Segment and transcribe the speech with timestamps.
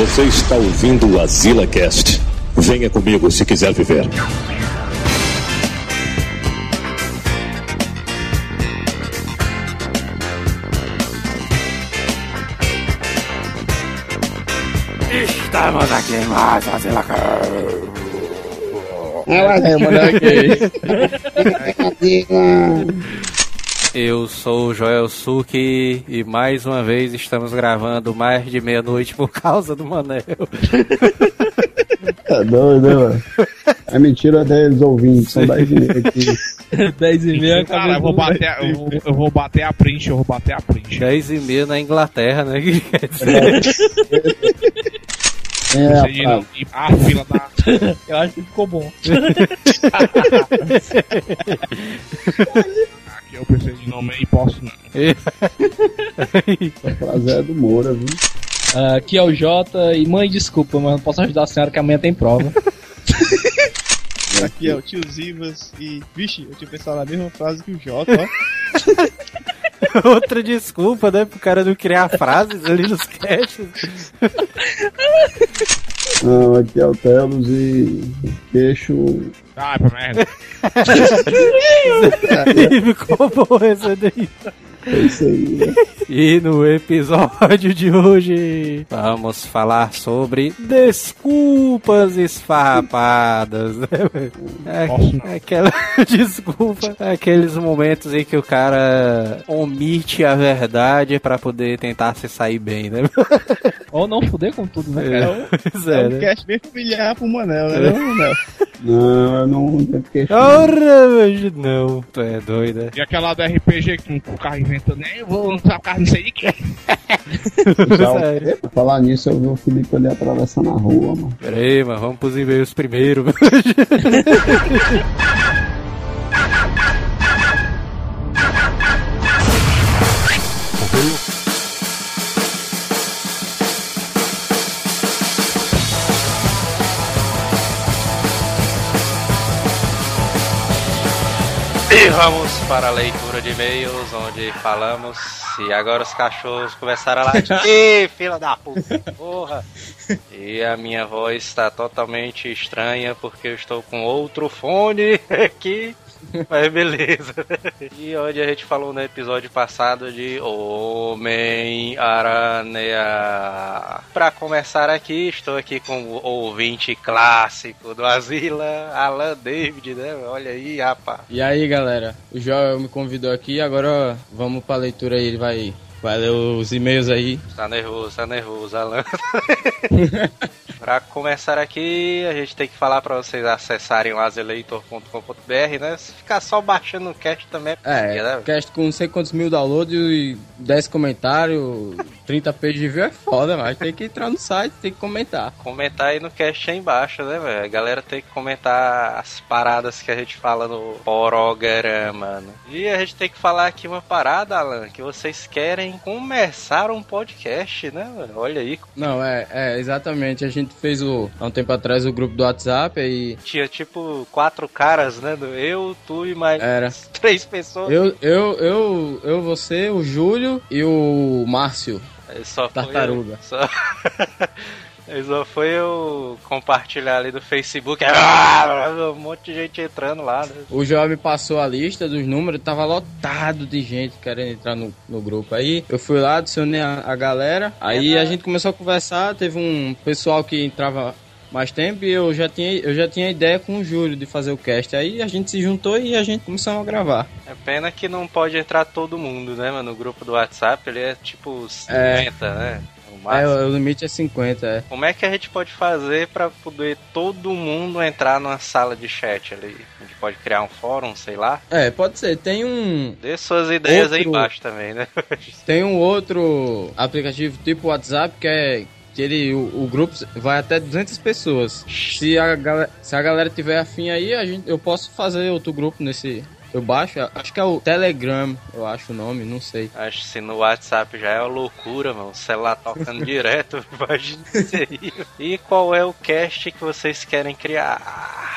[0.00, 2.22] Você está ouvindo o Azila Cast.
[2.56, 4.08] Venha comigo se quiser viver.
[15.44, 17.04] Estamos aqui em mais Azila
[23.94, 29.28] Eu sou o Joel Suki e mais uma vez estamos gravando mais de meia-noite por
[29.28, 30.22] causa do Manel.
[32.26, 33.22] Tá doido, né, mano?
[33.88, 36.92] É mentira deles ouvintes, são 10 e meia aqui.
[36.96, 40.08] 10 e meia, Cara, eu vou, bater, a- eu, vou, eu vou bater a print,
[40.08, 40.96] eu vou bater a print.
[41.00, 42.60] 10 e meia na Inglaterra, né?
[42.60, 42.92] Dizer,
[45.76, 47.48] É, Você não a fila da.
[48.08, 48.92] Eu acho que ficou bom.
[53.40, 54.70] Eu preciso de nome e posso não.
[56.84, 58.06] a frase é do Moura, viu?
[58.74, 61.78] Ah, aqui é o Jota e mãe, desculpa, mas não posso ajudar a senhora que
[61.78, 62.52] amanhã tem prova.
[64.44, 67.80] Aqui é o tio Zivas e, vixe, eu tinha pensado na mesma frase que o
[67.80, 68.26] Jota, ó.
[70.04, 71.24] Outra desculpa, né?
[71.24, 74.12] Pro cara não criar frases ali nos casts.
[76.22, 78.10] Não, aqui é o Telos e
[78.52, 79.30] queixo.
[79.56, 80.26] Ai, pra merda.
[82.84, 84.28] Ficou bom essa daí.
[84.86, 85.74] É isso aí, né?
[86.12, 93.86] E no episódio de hoje vamos falar sobre desculpas esfarrapadas, né?
[94.64, 95.30] Não.
[95.30, 95.72] É, aquela
[96.08, 102.58] desculpa, aqueles momentos em que o cara omite a verdade pra poder tentar se sair
[102.58, 103.02] bem, né?
[103.92, 105.48] Ou não fuder com tudo, né, cara?
[105.72, 106.18] Pois É é, um né?
[106.18, 108.34] cast bem familiar pro Manel, né, não, Manel?
[108.82, 110.32] Não, eu não tenho queixo.
[110.34, 112.90] Ora, hoje não, tu é doida.
[112.96, 116.32] E aquela do RPG que o carro inventa, nem eu vou o carro não sei
[116.32, 116.46] de.
[117.98, 118.56] Já, Sério.
[118.58, 121.32] Pra falar nisso, eu vi o Felipe ali atravessando a rua, mano.
[121.40, 123.24] Pera aí, mas vamos pros e-mails primeiro.
[141.92, 145.18] E vamos para a leitura de e-mails, onde falamos
[145.58, 147.58] e agora os cachorros começaram a latir.
[147.66, 149.64] Ih, fila da puta, porra!
[150.30, 155.96] E a minha voz está totalmente estranha porque eu estou com outro fone aqui.
[156.48, 157.34] Mas beleza.
[157.98, 162.00] E onde a gente falou no episódio passado de Homem-Aranha.
[164.12, 170.14] Pra começar aqui, estou aqui com o ouvinte clássico do Asila, Alan David, né?
[170.26, 171.20] Olha aí, rapaz.
[171.28, 172.14] E aí, galera?
[172.30, 176.72] O Joel me convidou aqui, agora vamos pra leitura aí, ele vai, vai ler os
[176.72, 177.38] e-mails aí.
[177.56, 179.04] Tá nervoso, tá nervoso, Alan.
[180.78, 185.96] pra começar aqui, a gente tem que falar pra vocês acessarem o azeleitor.com.br, né?
[185.96, 188.42] Se ficar só baixando o cast também é, É, né?
[188.44, 191.96] cast com não sei quantos mil downloads e 10 comentários,
[192.30, 195.50] 30 pages de view é foda, mas tem que entrar no site, tem que comentar.
[195.58, 197.64] Comentar aí no cast aí embaixo, né, velho?
[197.64, 202.52] A galera tem que comentar as paradas que a gente fala no programa, né?
[202.68, 207.02] E a gente tem que falar aqui uma parada, Alan, que vocês querem começar um
[207.02, 208.38] podcast, né, velho?
[208.38, 212.12] Olha aí, Não, é, é, exatamente, a gente fez o, há um tempo atrás o
[212.12, 215.36] grupo do WhatsApp aí tinha tipo quatro caras, né?
[215.56, 216.92] Eu, tu e mais Era.
[217.12, 217.90] três pessoas.
[217.90, 222.00] eu, eu, eu, eu, você, o Júlio e o Márcio.
[222.44, 223.32] Só foi Tartaruga.
[223.32, 223.68] eu- Só...
[225.08, 228.04] Aí só foi eu compartilhar ali do Facebook.
[228.04, 230.46] Ah, Um monte de gente entrando lá.
[230.46, 230.52] Né?
[230.70, 234.94] O Joel me passou a lista dos números, tava lotado de gente querendo entrar no,
[235.08, 235.52] no grupo.
[235.56, 239.58] Aí eu fui lá, adicionei a, a galera, aí a gente começou a conversar, teve
[239.58, 241.12] um pessoal que entrava
[241.50, 244.52] mais tempo e eu já tinha, eu já tinha ideia com o Júlio de fazer
[244.52, 244.94] o cast.
[244.94, 247.26] Aí a gente se juntou e a gente começou a gravar.
[247.46, 249.90] É pena que não pode entrar todo mundo, né, mano?
[249.90, 252.82] No grupo do WhatsApp ele é tipo 50, né?
[253.10, 253.54] O É, máximo.
[253.54, 254.84] o, o limite é 50, é.
[254.88, 259.08] Como é que a gente pode fazer pra poder todo mundo entrar numa sala de
[259.08, 259.76] chat ali?
[260.00, 261.60] A gente pode criar um fórum, sei lá?
[261.68, 262.36] É, pode ser.
[262.36, 265.08] Tem um, Dê suas ideias aí Outro- embaixo também, né?
[265.66, 270.78] Tem um outro aplicativo tipo WhatsApp que é que ele, o, o grupo vai até
[270.78, 271.84] 200 pessoas.
[271.88, 275.72] Se a, galera, se a galera tiver afim aí, a gente, eu posso fazer outro
[275.72, 276.44] grupo nesse.
[276.72, 279.90] Eu baixo, acho que é o Telegram, eu acho o nome, não sei.
[279.92, 282.30] Acho que se no WhatsApp já é uma loucura, mano.
[282.30, 285.12] O celular tocando direto, imagina isso aí.
[285.36, 288.49] E qual é o cast que vocês querem criar?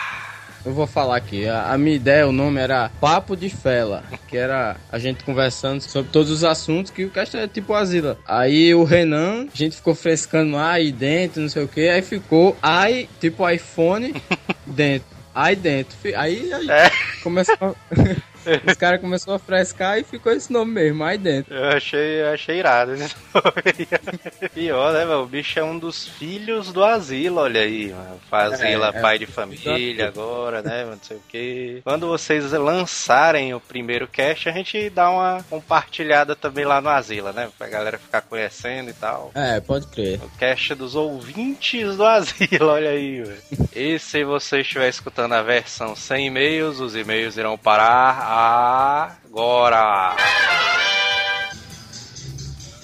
[0.65, 1.47] Eu vou falar aqui.
[1.47, 5.81] A, a minha ideia, o nome era Papo de Fela, que era a gente conversando
[5.81, 8.17] sobre todos os assuntos que o cast é tipo Asila.
[8.27, 12.55] Aí o Renan, a gente ficou frescando aí dentro, não sei o que, aí ficou
[12.61, 14.13] aí, tipo iPhone
[14.65, 15.07] dentro.
[15.35, 15.95] Aí dentro.
[16.15, 16.91] Aí, aí É.
[17.23, 17.75] começou.
[18.67, 21.53] Os caras começaram a frescar e ficou esse nome mesmo, aí dentro.
[21.53, 24.49] Eu achei, achei irado esse nome.
[24.53, 25.23] Pior, né, mano?
[25.23, 28.19] O bicho é um dos filhos do asilo, olha aí, mano.
[28.29, 29.01] Fazila, É, é.
[29.01, 30.85] pai de família agora, né?
[30.85, 31.81] Não sei o quê.
[31.83, 37.31] Quando vocês lançarem o primeiro cast, a gente dá uma compartilhada também lá no Asila,
[37.31, 37.49] né?
[37.57, 39.31] Pra galera ficar conhecendo e tal.
[39.33, 40.19] É, pode crer.
[40.23, 43.41] O cast dos ouvintes do asilo, olha aí, velho.
[43.75, 50.15] E se você estiver escutando a versão sem e-mails, os e-mails irão parar agora.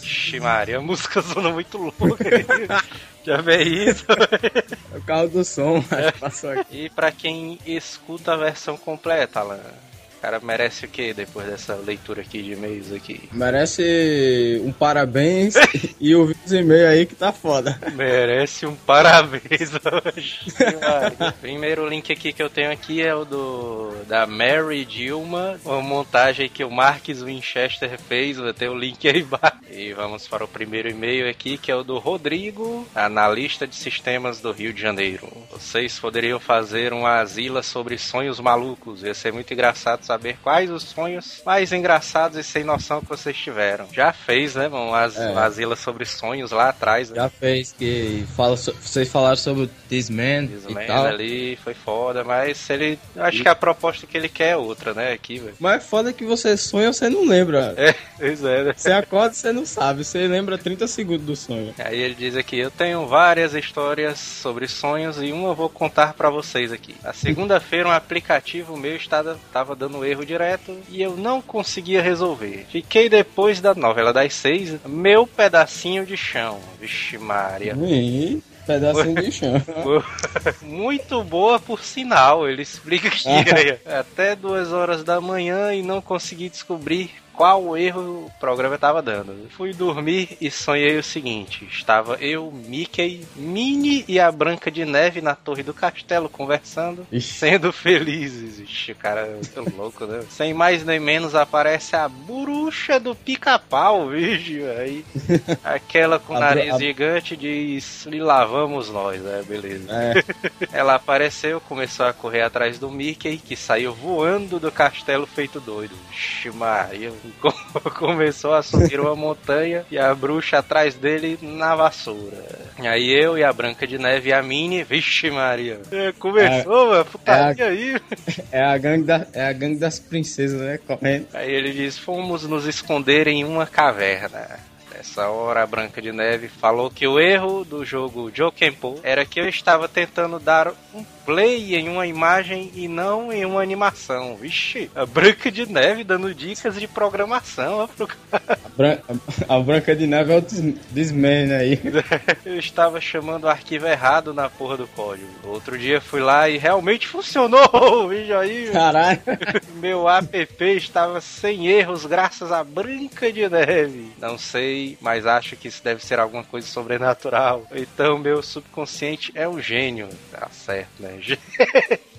[0.01, 2.23] Ixi, Maria, a música zona muito louca.
[3.25, 4.05] Já vê isso?
[4.93, 6.85] É o carro do som, mas passou aqui.
[6.85, 9.59] E pra quem escuta a versão completa, Alan,
[10.21, 13.29] cara merece o que depois dessa leitura aqui de e-mails aqui?
[13.31, 15.55] Merece um parabéns
[15.99, 17.79] e ouvir os e-mails aí que tá foda.
[17.93, 20.39] Merece um parabéns hoje.
[21.41, 26.49] Primeiro link aqui que eu tenho aqui é o do da Mary Dilma, uma montagem
[26.49, 29.59] que o Marques Winchester fez, vai ter o link aí embaixo.
[29.69, 34.41] E vamos para o primeiro e-mail aqui, que é o do Rodrigo, analista de sistemas
[34.41, 35.27] do Rio de Janeiro.
[35.51, 40.81] Vocês poderiam fazer uma asila sobre sonhos malucos, ia ser muito engraçado saber quais os
[40.81, 43.85] sonhos mais engraçados e sem noção que vocês tiveram.
[43.93, 45.29] Já fez, né, mano, as- É.
[45.29, 47.17] uma asila sobre sonhos lá atrás, né?
[47.17, 51.05] Já fez que fala so- vocês falaram sobre o This Man This e Man tal.
[51.05, 52.97] ali foi foda, mas ele.
[53.15, 55.11] eu Acho que a proposta que ele quer é outra, né?
[55.13, 55.55] Aqui, velho.
[55.59, 57.75] Mas é foda que você sonha, você não lembra.
[57.77, 58.73] É, pois é, né?
[58.75, 60.03] Você acorda, você não sabe.
[60.03, 61.73] Você lembra 30 segundos do sonho.
[61.77, 66.13] Aí ele diz aqui: Eu tenho várias histórias sobre sonhos e uma eu vou contar
[66.13, 66.95] pra vocês aqui.
[67.03, 72.65] Na segunda-feira, um aplicativo meu estava, estava dando erro direto e eu não conseguia resolver.
[72.69, 76.59] Fiquei depois da novela das seis, meu pedacinho de chão.
[76.79, 77.75] Vixe, Maria.
[77.75, 79.53] Ih, pedacinho de chão.
[80.61, 83.27] Muito boa por sinal, ele explica aqui.
[83.55, 89.01] aí, Até duas horas da manhã e não consegui descobrir qual erro o programa estava
[89.01, 89.47] dando.
[89.51, 95.21] Fui dormir e sonhei o seguinte: estava eu, Mickey, Minnie e a Branca de Neve
[95.21, 97.33] na torre do castelo conversando, Ixi.
[97.35, 98.59] sendo felizes.
[98.59, 100.19] Ixi, cara, é louco, né?
[100.29, 105.05] Sem mais nem menos aparece a bruxa do pica-pau, vídeo aí.
[105.63, 109.41] Aquela com A nariz a- gigante diz: lhe lavamos nós, né?
[109.47, 109.87] Beleza.
[109.93, 110.23] É,
[110.77, 115.95] Ela apareceu, começou a correr atrás do Mickey, que saiu voando do castelo feito doido.
[116.11, 117.13] Vixe Maria,
[117.97, 122.69] começou a subir uma montanha e a bruxa atrás dele na vassoura.
[122.79, 125.81] Aí eu e a Branca de Neve e a Minnie, vixe Maria.
[125.91, 128.01] É, começou, mano, putaria aí.
[128.51, 130.77] é, a gangue da, é a gangue das princesas, né?
[130.77, 131.27] Correndo.
[131.33, 134.59] Aí ele diz: Fomos nos esconder em uma caverna.
[134.99, 139.39] Nessa hora, a Branca de Neve falou que o erro do jogo Jokenpo era que
[139.39, 144.35] eu estava tentando dar um play em uma imagem e não em uma animação.
[144.35, 147.77] Vixe, a Branca de Neve dando dicas de programação.
[147.81, 148.07] ó, pro.
[148.31, 148.97] A, Bran-
[149.47, 151.79] a- Branca de Neve é o This, This Man aí.
[152.43, 155.27] Eu estava chamando o arquivo errado na porra do código.
[155.43, 158.07] Outro dia fui lá e realmente funcionou.
[158.09, 158.69] Veja aí.
[158.71, 159.19] Caralho.
[159.77, 164.11] Meu app estava sem erros graças à Branca de Neve.
[164.19, 167.67] Não sei, mas acho que isso deve ser alguma coisa sobrenatural.
[167.71, 170.09] Então meu subconsciente é um gênio.
[170.31, 171.17] Tá certo, né?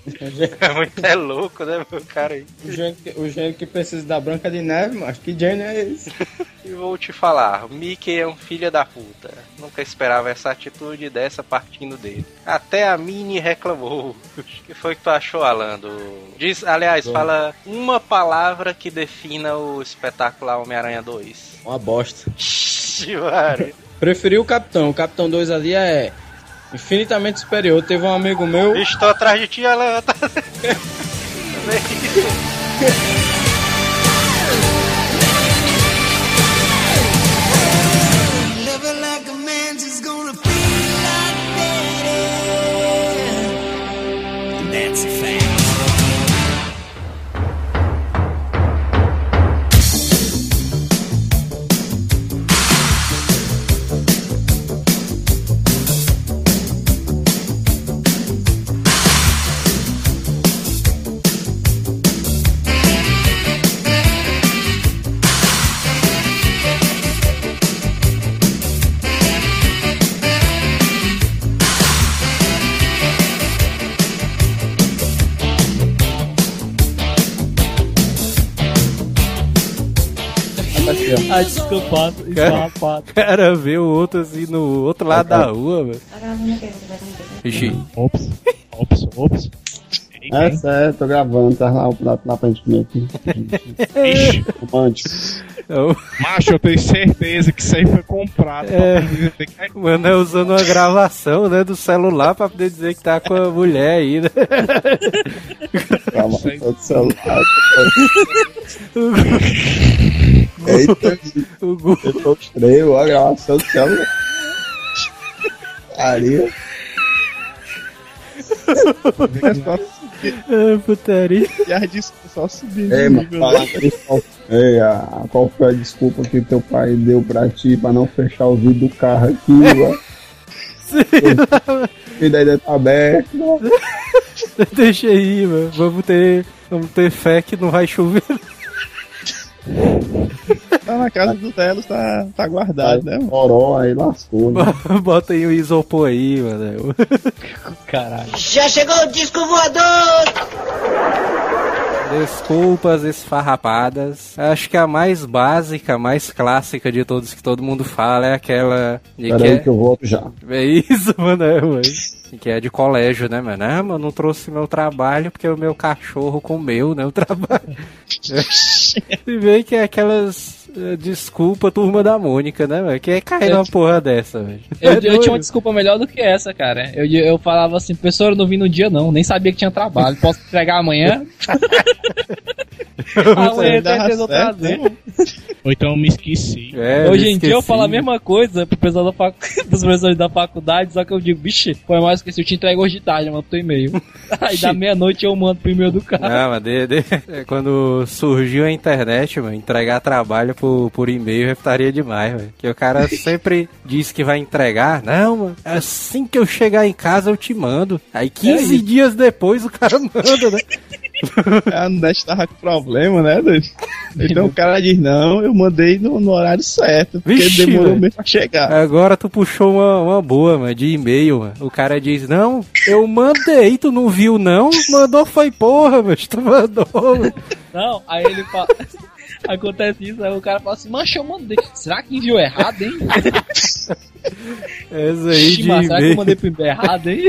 [0.59, 2.45] É muito é louco, né, meu cara aí.
[2.65, 5.79] O gênio, que, o gênio que precisa da Branca de Neve, mas que gênio é
[5.79, 6.11] esse?
[6.63, 9.33] E vou te falar, o Mickey é um filho da puta.
[9.57, 12.23] Nunca esperava essa atitude dessa partindo dele.
[12.45, 14.15] Até a Minnie reclamou.
[14.37, 15.89] O que foi que tu achou, Alando?
[16.37, 17.13] Diz, aliás, Bom.
[17.13, 21.61] fala uma palavra que defina o espetacular Homem-Aranha 2.
[21.65, 22.31] Uma bosta.
[22.37, 23.17] Ixi.
[23.99, 24.91] Preferi o Capitão.
[24.91, 26.13] O Capitão 2 ali é
[26.73, 27.81] infinitamente superior.
[27.83, 28.75] Teve um amigo meu.
[28.75, 30.01] Estou atrás de ti, Alan.
[81.71, 83.05] Ai, desculpado, esfarrapado.
[83.09, 86.01] O cara vê o outro assim no outro lado da rua, mano.
[87.43, 87.75] Ixi.
[87.95, 88.29] Ops,
[88.77, 89.49] ops, ops.
[90.31, 93.07] É sério, tô gravando, tá lá o prato lá pra gente comer aqui.
[93.95, 95.09] Ixi, Romântico.
[95.57, 98.67] Então, macho, eu tenho certeza que isso aí foi comprado.
[98.69, 99.01] É.
[99.47, 103.19] pra o mano é usando uma gravação, né, do celular pra poder dizer que tá
[103.19, 104.29] com a mulher aí, né?
[106.11, 107.41] Gravação do celular.
[110.67, 111.19] Eita,
[111.61, 114.07] O eu tô estranho, a gravação do celular.
[115.95, 116.49] Carinha.
[118.37, 119.79] É só
[120.49, 121.47] Ah, putaria.
[121.49, 122.89] subir as discos, só subindo.
[122.89, 123.65] Mano, nível, fala né?
[123.75, 127.91] aqui, qual, ei, a, qual foi a desculpa que teu pai deu pra ti pra
[127.91, 129.99] não fechar o vidro do carro aqui, mano?
[130.91, 133.59] O vidro ainda tá aberto, mano.
[134.73, 135.71] Deixa aí, mano.
[135.73, 138.21] Vamos ter, vamos ter fé que não vai chover.
[140.85, 143.19] Tá na casa do Telos, tá, tá guardado, né?
[143.29, 144.61] Toró, aí lascou, né?
[145.01, 146.95] Bota aí o isopor aí, mano.
[147.85, 148.31] Caralho.
[148.35, 149.81] Já chegou o disco voador!
[152.19, 154.37] Desculpas esfarrapadas.
[154.37, 158.33] Acho que a mais básica, a mais clássica de todos que todo mundo fala é
[158.33, 160.23] aquela de que aí é, que eu volto já.
[160.49, 161.81] é isso, mano, é, mano.
[162.39, 163.63] Que é de colégio, né, mano?
[163.63, 167.75] Ah, mano, não trouxe meu trabalho porque o meu cachorro comeu, né, o trabalho.
[169.27, 172.99] E vê que é aquelas eh, desculpa turma da Mônica, né, mano?
[172.99, 174.59] Que é cair Eu- numa porra dessa, velho.
[174.79, 176.89] Eu, É eu tinha uma desculpa melhor do que essa, cara.
[176.95, 179.71] Eu, eu falava assim, professor, eu não vim no dia não, nem sabia que tinha
[179.71, 180.15] trabalho.
[180.17, 181.25] Posso entregar amanhã?
[183.35, 184.77] amanhã eu Dava tentei certo, trazer.
[184.79, 184.91] né?
[185.63, 186.71] Ou então eu me esqueci.
[186.75, 187.67] É, Hoje me em dia eu esqueci.
[187.67, 189.35] falo a mesma coisa pro pessoal da fac...
[189.69, 192.81] dos professores da faculdade, só que eu digo, bicho, foi mais que eu te entrego
[192.81, 193.91] hoje de tarde, eu mando teu e-mail.
[194.41, 196.27] Aí da meia-noite eu mando pro e-mail do cara.
[196.29, 201.51] Não, mas de, de- é, quando surgiu a internet, mano, entregar trabalho por, por e-mail
[201.51, 202.49] estaria demais, mano.
[202.57, 205.03] Que o cara sempre diz que vai entregar.
[205.03, 207.99] Não, mano, assim que eu chegar em casa eu te mando.
[208.13, 208.83] Aí 15 isso.
[208.85, 210.59] dias depois o cara manda, né?
[211.73, 213.67] A net tava com problema, né, doido?
[214.19, 218.01] Então o cara diz, não, eu mandei no, no horário certo, porque Vixe, demorou velho.
[218.01, 218.71] mesmo pra chegar.
[218.71, 221.53] Agora tu puxou uma, uma boa, mano, de e-mail, mano.
[221.61, 224.69] O cara diz, não, eu mandei, tu não viu não?
[224.89, 227.33] Mandou foi porra, mas tu mandou, mano.
[227.73, 228.67] Não, aí ele fala.
[229.47, 231.57] Acontece isso, aí o cara fala assim, mancha, eu mandei.
[231.73, 232.93] Será que enviou errado, hein?
[234.91, 237.27] Essa aí de mas será que eu mandei pro e-mail errado, hein?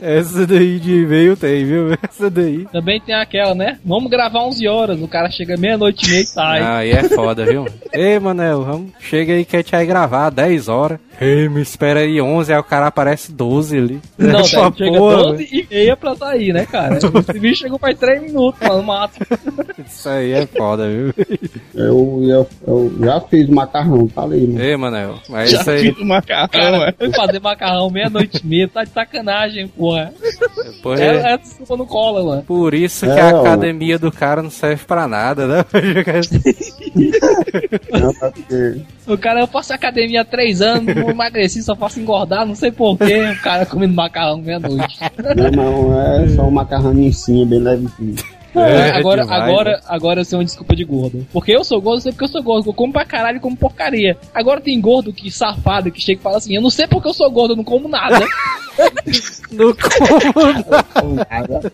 [0.00, 1.98] Essa daí de e-mail tem, viu?
[2.02, 2.64] Essa daí.
[2.72, 3.78] Também tem aquela, né?
[3.84, 6.60] Vamos gravar 11 horas, o cara chega meia-noite e meia e sai.
[6.60, 7.66] Ah, aí é foda, viu?
[7.92, 8.92] Ei, Manel, vamos.
[8.98, 10.98] Chega aí que a gente vai gravar 10 horas.
[11.20, 14.00] Ei, me espera aí 11, aí o cara aparece 12 ali.
[14.16, 16.96] Não, daí chega porra, 12 e meia pra sair, né, cara?
[16.96, 19.26] Esse bicho chegou faz 3 minutos, mano, máximo.
[19.86, 21.12] Isso aí é foda, viu?
[21.74, 24.62] Eu, eu, eu já fiz macarrão, tá ali, mano.
[24.64, 25.92] Ei, Manel, mas Já isso aí.
[25.92, 26.92] fiz o macarrão, Cara, é.
[26.92, 30.12] foi fazer macarrão meia-noite e meia, tá de sacanagem, porra.
[30.82, 32.42] Porra, É, é é desculpa não cola, mano.
[32.44, 33.40] por isso que É, a ó.
[33.42, 35.64] academia do cara não serve pra nada, né?
[39.06, 42.70] O cara, eu faço academia há 3 anos, não emagreci, só faço engordar, não sei
[42.70, 43.30] porquê.
[43.30, 44.98] O cara comendo macarrão meia-noite.
[45.36, 48.16] Não, não, é só um macarrãozinho sim, bem levezinho.
[48.54, 49.80] É, agora, demais, agora, né?
[49.86, 51.26] agora eu sei uma desculpa de gordo.
[51.32, 52.68] Porque eu sou gordo, eu sei porque eu sou gordo.
[52.68, 54.16] Eu como pra caralho e como porcaria.
[54.34, 57.14] Agora tem gordo que safado que chega e fala assim: Eu não sei porque eu
[57.14, 58.20] sou gordo, eu não como nada.
[59.50, 61.72] Não como nada.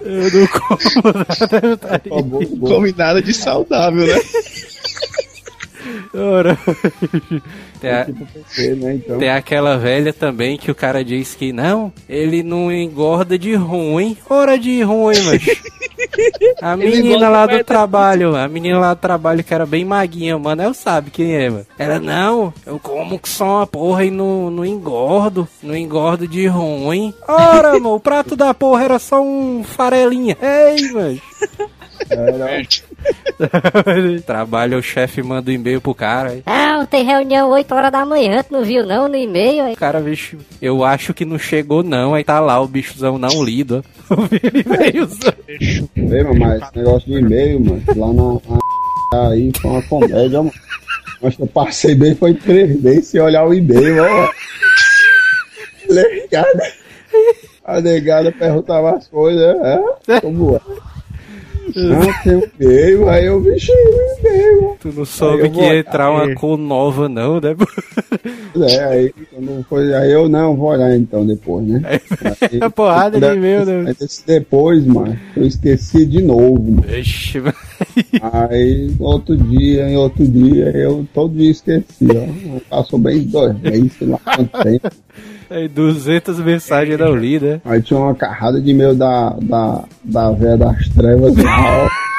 [0.00, 2.02] Eu não como nada.
[2.56, 2.66] bom.
[2.66, 4.20] Come nada de saudável, né?
[6.14, 6.58] Ora.
[7.80, 9.18] Tem, a- Tipo né, então.
[9.18, 14.16] tem aquela velha também que o cara diz que não, ele não engorda de ruim.
[14.30, 15.42] Ora de ruim, mas.
[16.60, 20.62] A menina lá do trabalho, a menina lá do trabalho que era bem maguinha, mano,
[20.62, 21.66] eu sabe quem é, mano.
[21.78, 26.46] Ela, não, eu como que só uma porra e não, não engordo, não engordo de
[26.46, 27.14] ruim.
[27.26, 30.36] Ora, mano, o prato da porra era só um farelinha.
[30.42, 31.20] Ei, mano.
[32.12, 32.62] Era,
[34.26, 36.30] Trabalho, o chefe manda um e-mail pro cara.
[36.30, 39.64] aí Não, tem reunião 8 horas da manhã, tu não viu não no e-mail?
[39.64, 39.72] aí.
[39.72, 43.42] O cara, bicho, eu acho que não chegou não, aí tá lá o bichozão não
[43.42, 43.84] lido.
[44.10, 44.14] ó.
[44.14, 45.32] O e-mailzão.
[46.38, 48.62] Mas esse negócio de e-mail, mano, lá na, na-
[49.30, 50.52] aí foi uma comédia, mano.
[51.20, 54.28] Mas eu passei bem, foi três vezes sem olhar o e-mail, ó.
[55.88, 56.72] Negada.
[57.64, 59.56] A negada perguntava as coisas,
[60.08, 60.20] é?
[60.20, 60.60] Como é?
[61.74, 63.56] Não, tem um e-mail, aí eu vi o
[64.18, 66.26] e-mail, Tu não soube eu que ia entrar olhar.
[66.26, 67.54] uma cor nova não, né?
[68.68, 71.80] É, aí, quando foi, aí eu não vou olhar então depois, né?
[71.84, 72.00] Aí,
[72.60, 73.84] É porrada de e-mail, né?
[73.98, 76.84] Aí, depois, mano, eu esqueci de novo, mano.
[76.94, 77.54] Ixi, mano.
[78.50, 82.60] Aí, outro dia, em outro dia, eu todo dia esqueci, ó.
[82.76, 84.90] Passou bem dois meses, sei lá quanto tempo.
[85.52, 87.60] Aí 200 mensagens não lidas.
[87.64, 91.88] Aí tinha uma carrada de e-mail da, da, da véia das trevas ó.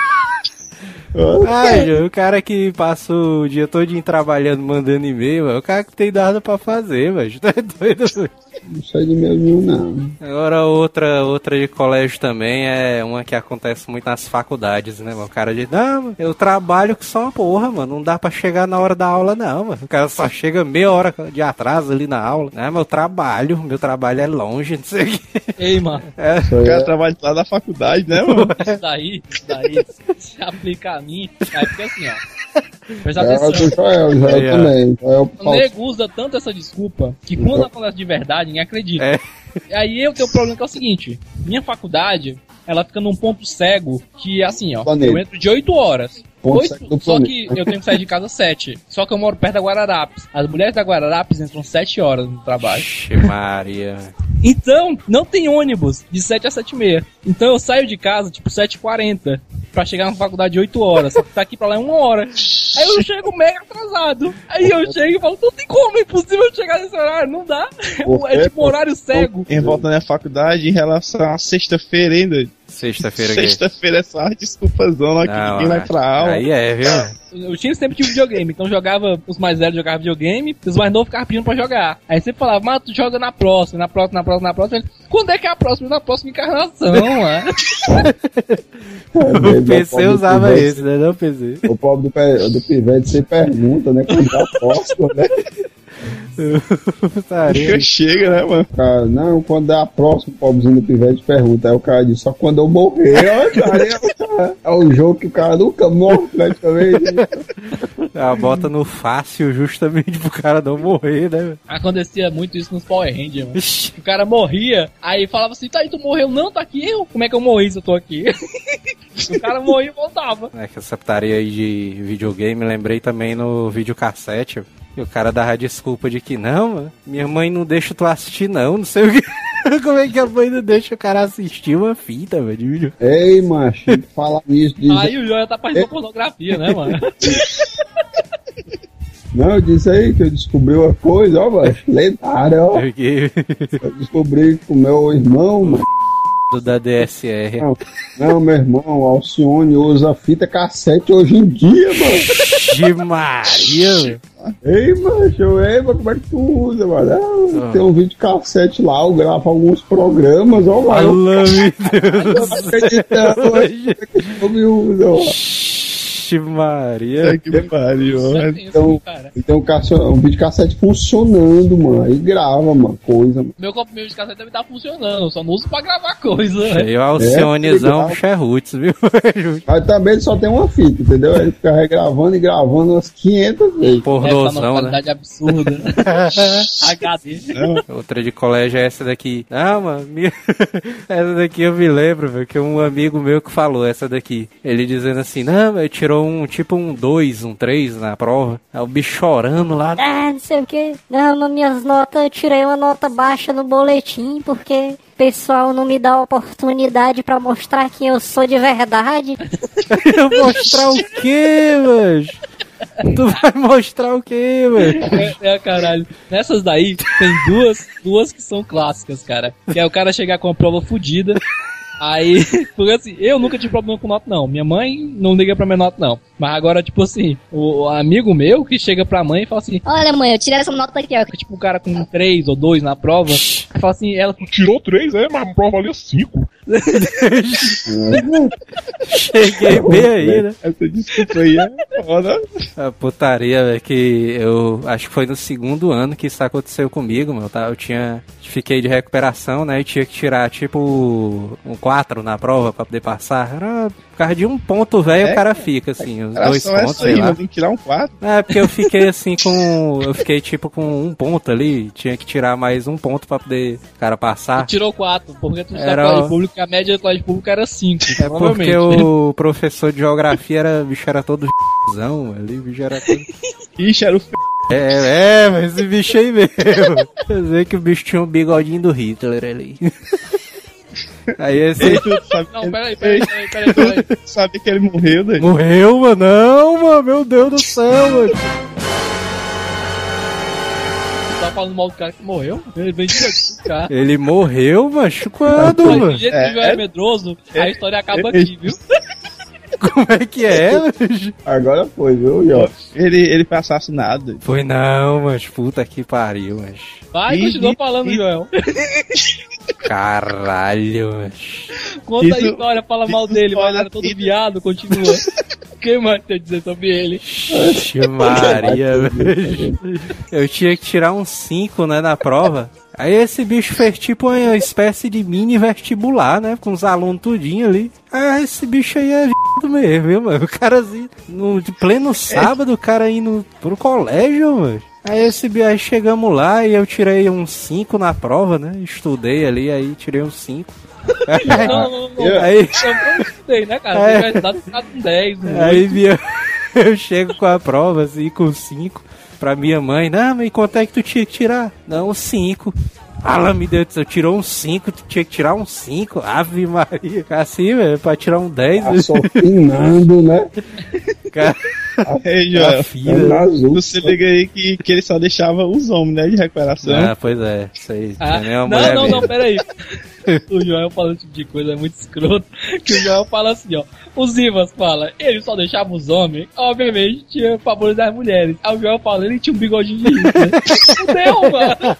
[1.47, 5.83] Ai, Jô, o cara que passa o dia todinho trabalhando, mandando e-mail, é o cara
[5.83, 8.29] que tem nada pra fazer, mas tá doido, velho.
[8.67, 10.11] Não sei de e-mail nenhum, não.
[10.21, 15.25] Agora outra, outra de colégio também é uma que acontece muito nas faculdades, né, mano?
[15.25, 17.95] O cara diz, não, mano, eu trabalho que só uma porra, mano.
[17.95, 19.79] Não dá pra chegar na hora da aula, não, mano.
[19.81, 22.49] O cara só chega meia hora de atraso ali na aula.
[22.53, 25.21] Né, meu trabalho, meu trabalho é longe, não sei o que.
[25.59, 26.03] Ei, mano.
[26.17, 26.39] É.
[26.39, 28.47] O cara trabalha lá da faculdade, né, mano?
[28.61, 29.85] Isso daí, isso daí,
[30.17, 32.61] se aplica mim, aí fica assim, ó.
[33.01, 33.53] Presta É, atenção.
[33.53, 34.57] Joel, Joel ó.
[34.57, 34.97] também.
[35.01, 39.03] Joel O nego usa tanto essa desculpa que quando acontece de verdade, ninguém acredita.
[39.05, 39.19] É.
[39.69, 43.15] E aí eu tenho um problema que é o seguinte: minha faculdade, ela fica num
[43.15, 45.11] ponto cego que, assim, ó, Planeta.
[45.11, 46.23] eu entro de 8 horas.
[46.51, 47.25] Oito- só planeta.
[47.53, 48.77] que eu tenho que sair de casa 7.
[48.89, 50.27] Só que eu moro perto da Guararapes.
[50.33, 52.81] As mulheres da Guararapes entram 7 horas no trabalho.
[52.81, 53.97] Ixi, Maria.
[54.45, 57.05] Então, não tem ônibus de 7 a 7 e meia.
[57.25, 59.39] Então eu saio de casa, tipo, 7h40.
[59.71, 61.13] Pra chegar na faculdade 8 horas.
[61.13, 62.23] Só que daqui pra lá é uma hora.
[62.23, 64.35] Aí eu chego mega atrasado.
[64.49, 67.69] Aí eu chego e falo, não tem como, é impossível chegar nesse horário, não dá.
[68.29, 69.45] É tipo um horário cego.
[69.49, 72.45] Em volta da faculdade em relação à sexta-feira ainda.
[72.73, 76.31] Sexta-feira Sexta-feira é só desculpazona que Não, ninguém vai pra aula.
[76.31, 77.49] Aí é, viu?
[77.49, 81.07] Eu tinha sempre tive videogame, então jogava, os mais velhos jogavam videogame, os mais novos
[81.07, 81.99] ficavam pedindo pra jogar.
[82.07, 84.77] Aí sempre falava, mas tu joga na próxima, na próxima, na próxima, na próxima.
[84.79, 85.89] Ele, Quando é que é a próxima?
[85.89, 87.49] Na próxima encarnação, mano.
[89.59, 90.97] O PC usava esse, né?
[90.97, 91.59] Não PC.
[91.67, 94.03] O pobre do, do pivete sem pergunta, né?
[94.03, 95.25] Quando tá próximo, né?
[97.13, 97.79] Putaria.
[97.79, 98.65] chega, né, mano?
[98.75, 101.69] Cara, não, quando é a próxima, o pobrezinho do pivete pergunta.
[101.69, 103.15] Aí o cara diz, só quando eu morrer.
[104.33, 107.15] É, é o jogo que o cara nunca morre, praticamente.
[108.13, 111.57] Ela bota no fácil justamente pro cara não morrer, né?
[111.67, 113.59] Acontecia muito isso nos Power Rangers, mano.
[113.97, 116.29] O cara morria, aí falava assim, tá aí, tu morreu?
[116.29, 117.05] Não, tá aqui eu.
[117.05, 118.25] Como é que eu morri se eu tô aqui?
[119.29, 120.49] o cara morria e voltava.
[120.55, 124.63] É que essa putaria aí de videogame, lembrei também no videocassete.
[124.95, 128.47] E o cara dava desculpa de que não, mano, minha mãe não deixa tu assistir
[128.47, 129.21] não, não sei o que.
[129.81, 132.93] Como é que a mãe não deixa o cara assistir uma fita, velho, de vídeo?
[132.99, 134.75] Ei, macho, fala nisso.
[134.77, 134.91] Diz...
[134.91, 136.99] Aí o Joia tá fazendo pornografia, né, mano?
[139.33, 142.79] Não, eu disse aí que eu descobri uma coisa, ó, macho, lendária, ó.
[142.79, 145.83] Eu descobri o meu irmão, mano.
[146.53, 147.57] Do da DSR.
[147.61, 147.77] Não,
[148.19, 152.23] não, meu irmão, o Alcione usa fita cassete hoje em dia, mano.
[152.75, 154.21] De Maria.
[154.65, 157.11] Ei, macho, ei, mas como é que tu usa, mano?
[157.13, 157.71] Ah, Ah.
[157.71, 160.91] Tem um vídeo cassete lá, eu gravo alguns programas, ó, mano.
[160.91, 163.97] Alô, meu Eu não acreditando, como é que
[164.41, 165.19] eu me usa, ó.
[166.37, 167.37] Vixe Maria.
[167.37, 168.57] Que pariu, mano.
[168.59, 169.31] Então, cara.
[169.35, 172.03] então um, casso- um vídeo cassete funcionando, mano.
[172.03, 173.53] Aí grava, mano, coisa, mano.
[173.59, 176.59] Meu copo meu de cassete deve estar funcionando, eu só não uso pra gravar coisa.
[176.59, 176.81] né?
[176.81, 178.93] Aí o Alcionezão É, Cherrutz, viu?
[179.67, 181.35] Mas também ele só tem uma fita, entendeu?
[181.35, 184.01] Ele fica regravando e gravando umas 500 vezes.
[184.03, 184.79] Pornozão, né?
[184.81, 185.71] qualidade absurda.
[186.91, 187.39] HD.
[187.89, 189.45] Outra de colégio é essa daqui.
[189.49, 190.31] Ah, mano, minha...
[191.09, 194.47] essa daqui eu me lembro, velho, que um amigo meu que falou essa daqui.
[194.63, 198.59] Ele dizendo assim, não, ele tirou um, tipo um 2, um 3 na prova.
[198.73, 199.95] Aí o bicho chorando lá.
[199.97, 200.95] Ah, não sei o que.
[201.09, 205.85] Não, nas minhas notas, eu tirei uma nota baixa no boletim, porque o pessoal não
[205.85, 209.37] me dá oportunidade pra mostrar quem eu sou de verdade.
[210.39, 212.27] mostrar o quê, velho?
[213.15, 215.03] Tu vai mostrar o quê, velho?
[215.41, 216.05] É, é, caralho.
[216.29, 219.53] Nessas daí, tem duas, duas que são clássicas, cara.
[219.71, 221.35] Que é o cara chegar com a prova fodida.
[222.03, 222.43] Aí,
[222.75, 224.45] porque assim, eu nunca tive problema com nota, não.
[224.45, 226.19] Minha mãe não liga pra minha nota, não.
[226.37, 230.11] Mas agora, tipo assim, o, amigo meu que chega pra mãe e fala assim: Olha,
[230.11, 231.23] mãe, eu tirei essa nota aqui, ó.
[231.23, 233.31] Tipo, o cara com três ou dois na prova,
[233.79, 236.47] fala assim: ela Tirou três, é, mas a prova valia cinco.
[239.07, 240.55] Cheguei bem aí, né?
[240.63, 242.41] Essa desculpa aí é foda.
[242.77, 247.33] A putaria, velho, que eu acho que foi no segundo ano que isso aconteceu comigo,
[247.33, 247.67] meu, tá?
[247.67, 248.23] Eu tinha.
[248.41, 249.79] Fiquei de recuperação, né?
[249.79, 253.55] E tinha que tirar, tipo, um 4 na prova pra poder passar.
[253.55, 256.81] Era por causa de um ponto, velho, É, o cara fica, assim, os dois pontos,
[256.83, 257.33] essa sei aí, lá.
[257.33, 258.15] tem que tirar um 4.
[258.21, 260.01] É, porque eu fiquei assim com.
[260.03, 263.79] Eu fiquei tipo com um ponto ali, tinha que tirar mais um ponto pra poder
[263.95, 264.65] o cara passar.
[264.67, 266.03] tirou quatro, porque tu Era era...
[266.19, 268.05] o- colégio público, a média do colégio público era cinco.
[268.11, 268.71] É provavelmente.
[268.71, 271.47] porque o professor de geografia era, bicho era todo
[271.95, 273.19] zão ali, bicho era todo.
[273.77, 274.29] Ixi, era o f...
[274.71, 276.49] É, é, mas esse bicho aí mesmo.
[277.27, 279.75] Quer dizer que o bicho tinha um bigodinho do Hitler ali.
[281.39, 281.85] Aí esse.
[281.85, 284.19] Ei, tu sabe Não, peraí, peraí, peraí, peraí, peraí.
[284.27, 285.39] sabe que ele morreu, né?
[285.39, 286.25] Morreu, mano?
[286.25, 288.31] Não, mano, meu Deus do céu, mano.
[291.43, 292.63] Tá falando mal do cara que morreu?
[292.75, 293.15] Ele vem de
[293.65, 293.87] cara.
[293.93, 296.17] Ele morreu, macho, quando, Mas do mano?
[296.17, 298.71] jeito que o João é medroso, a história acaba aqui, viu?
[299.79, 300.71] Como é que é?
[301.45, 302.69] Agora foi, viu, Jó?
[302.95, 304.37] Ele, ele foi assassinado.
[304.39, 307.03] Foi não, macho, puta que pariu, macho.
[307.11, 308.09] Vai, continua falando.
[308.13, 308.47] Joel.
[309.79, 311.73] Caralho, macho.
[312.05, 315.03] Conta a Isso- história, fala mal dele, mas era todo viado, continua.
[315.83, 317.17] O que mais tem a dizer sobre ele?
[317.17, 318.93] Ixi, Maria.
[320.31, 322.71] Eu tinha que tirar um 5, né, na prova.
[322.97, 326.57] Aí esse bicho fez tipo uma espécie de mini vestibular, né?
[326.61, 327.91] Com os alunos tudinho ali.
[328.09, 330.45] Ah, esse bicho aí é viado mesmo, viu, mano?
[330.45, 334.81] O cara assim, no de pleno sábado, o cara indo pro colégio, mano.
[335.03, 338.71] Aí esse aí chegamos lá e eu tirei um 5 na prova, né?
[338.81, 340.73] Estudei ali, aí tirei um 5.
[341.67, 342.25] Não, não, não.
[342.41, 343.99] Aí, Eu não sei, né, cara?
[344.09, 344.15] É.
[344.15, 345.63] Tivesse dado, com 10, né?
[345.65, 346.17] Aí minha,
[346.73, 349.03] eu chego com a prova, assim, com 5,
[349.37, 350.09] pra minha mãe.
[350.09, 351.73] Não, mas quanto é que tu tinha que tirar?
[351.85, 352.73] Não, 5.
[353.23, 356.19] Fala, me Deus, eu tirou um 5, tu tinha que tirar um 5.
[356.19, 357.25] Ave Maria.
[357.29, 358.83] Assim, velho, pra tirar um 10.
[358.83, 360.49] Passou finando, né?
[361.31, 361.55] Cara,
[362.25, 362.83] Ei, a Joel.
[362.83, 363.39] filha.
[363.39, 363.73] azul.
[363.75, 366.27] Você liga aí que, que ele só deixava os homens, né?
[366.27, 366.93] De recuperação.
[366.95, 368.15] Ah, pois é, isso aí.
[368.19, 369.57] Ah, não é não, não, peraí.
[370.49, 372.45] O Joel falando esse tipo de coisa é muito escroto.
[372.83, 373.83] Que o Joel fala assim, ó.
[374.15, 378.55] Os Ivas fala, ele só deixava os homens, obviamente tinha favores das mulheres.
[378.63, 380.51] Aí o Joel fala, ele tinha um bigodinho de Hitler.
[380.97, 381.97] Fudeu, mano.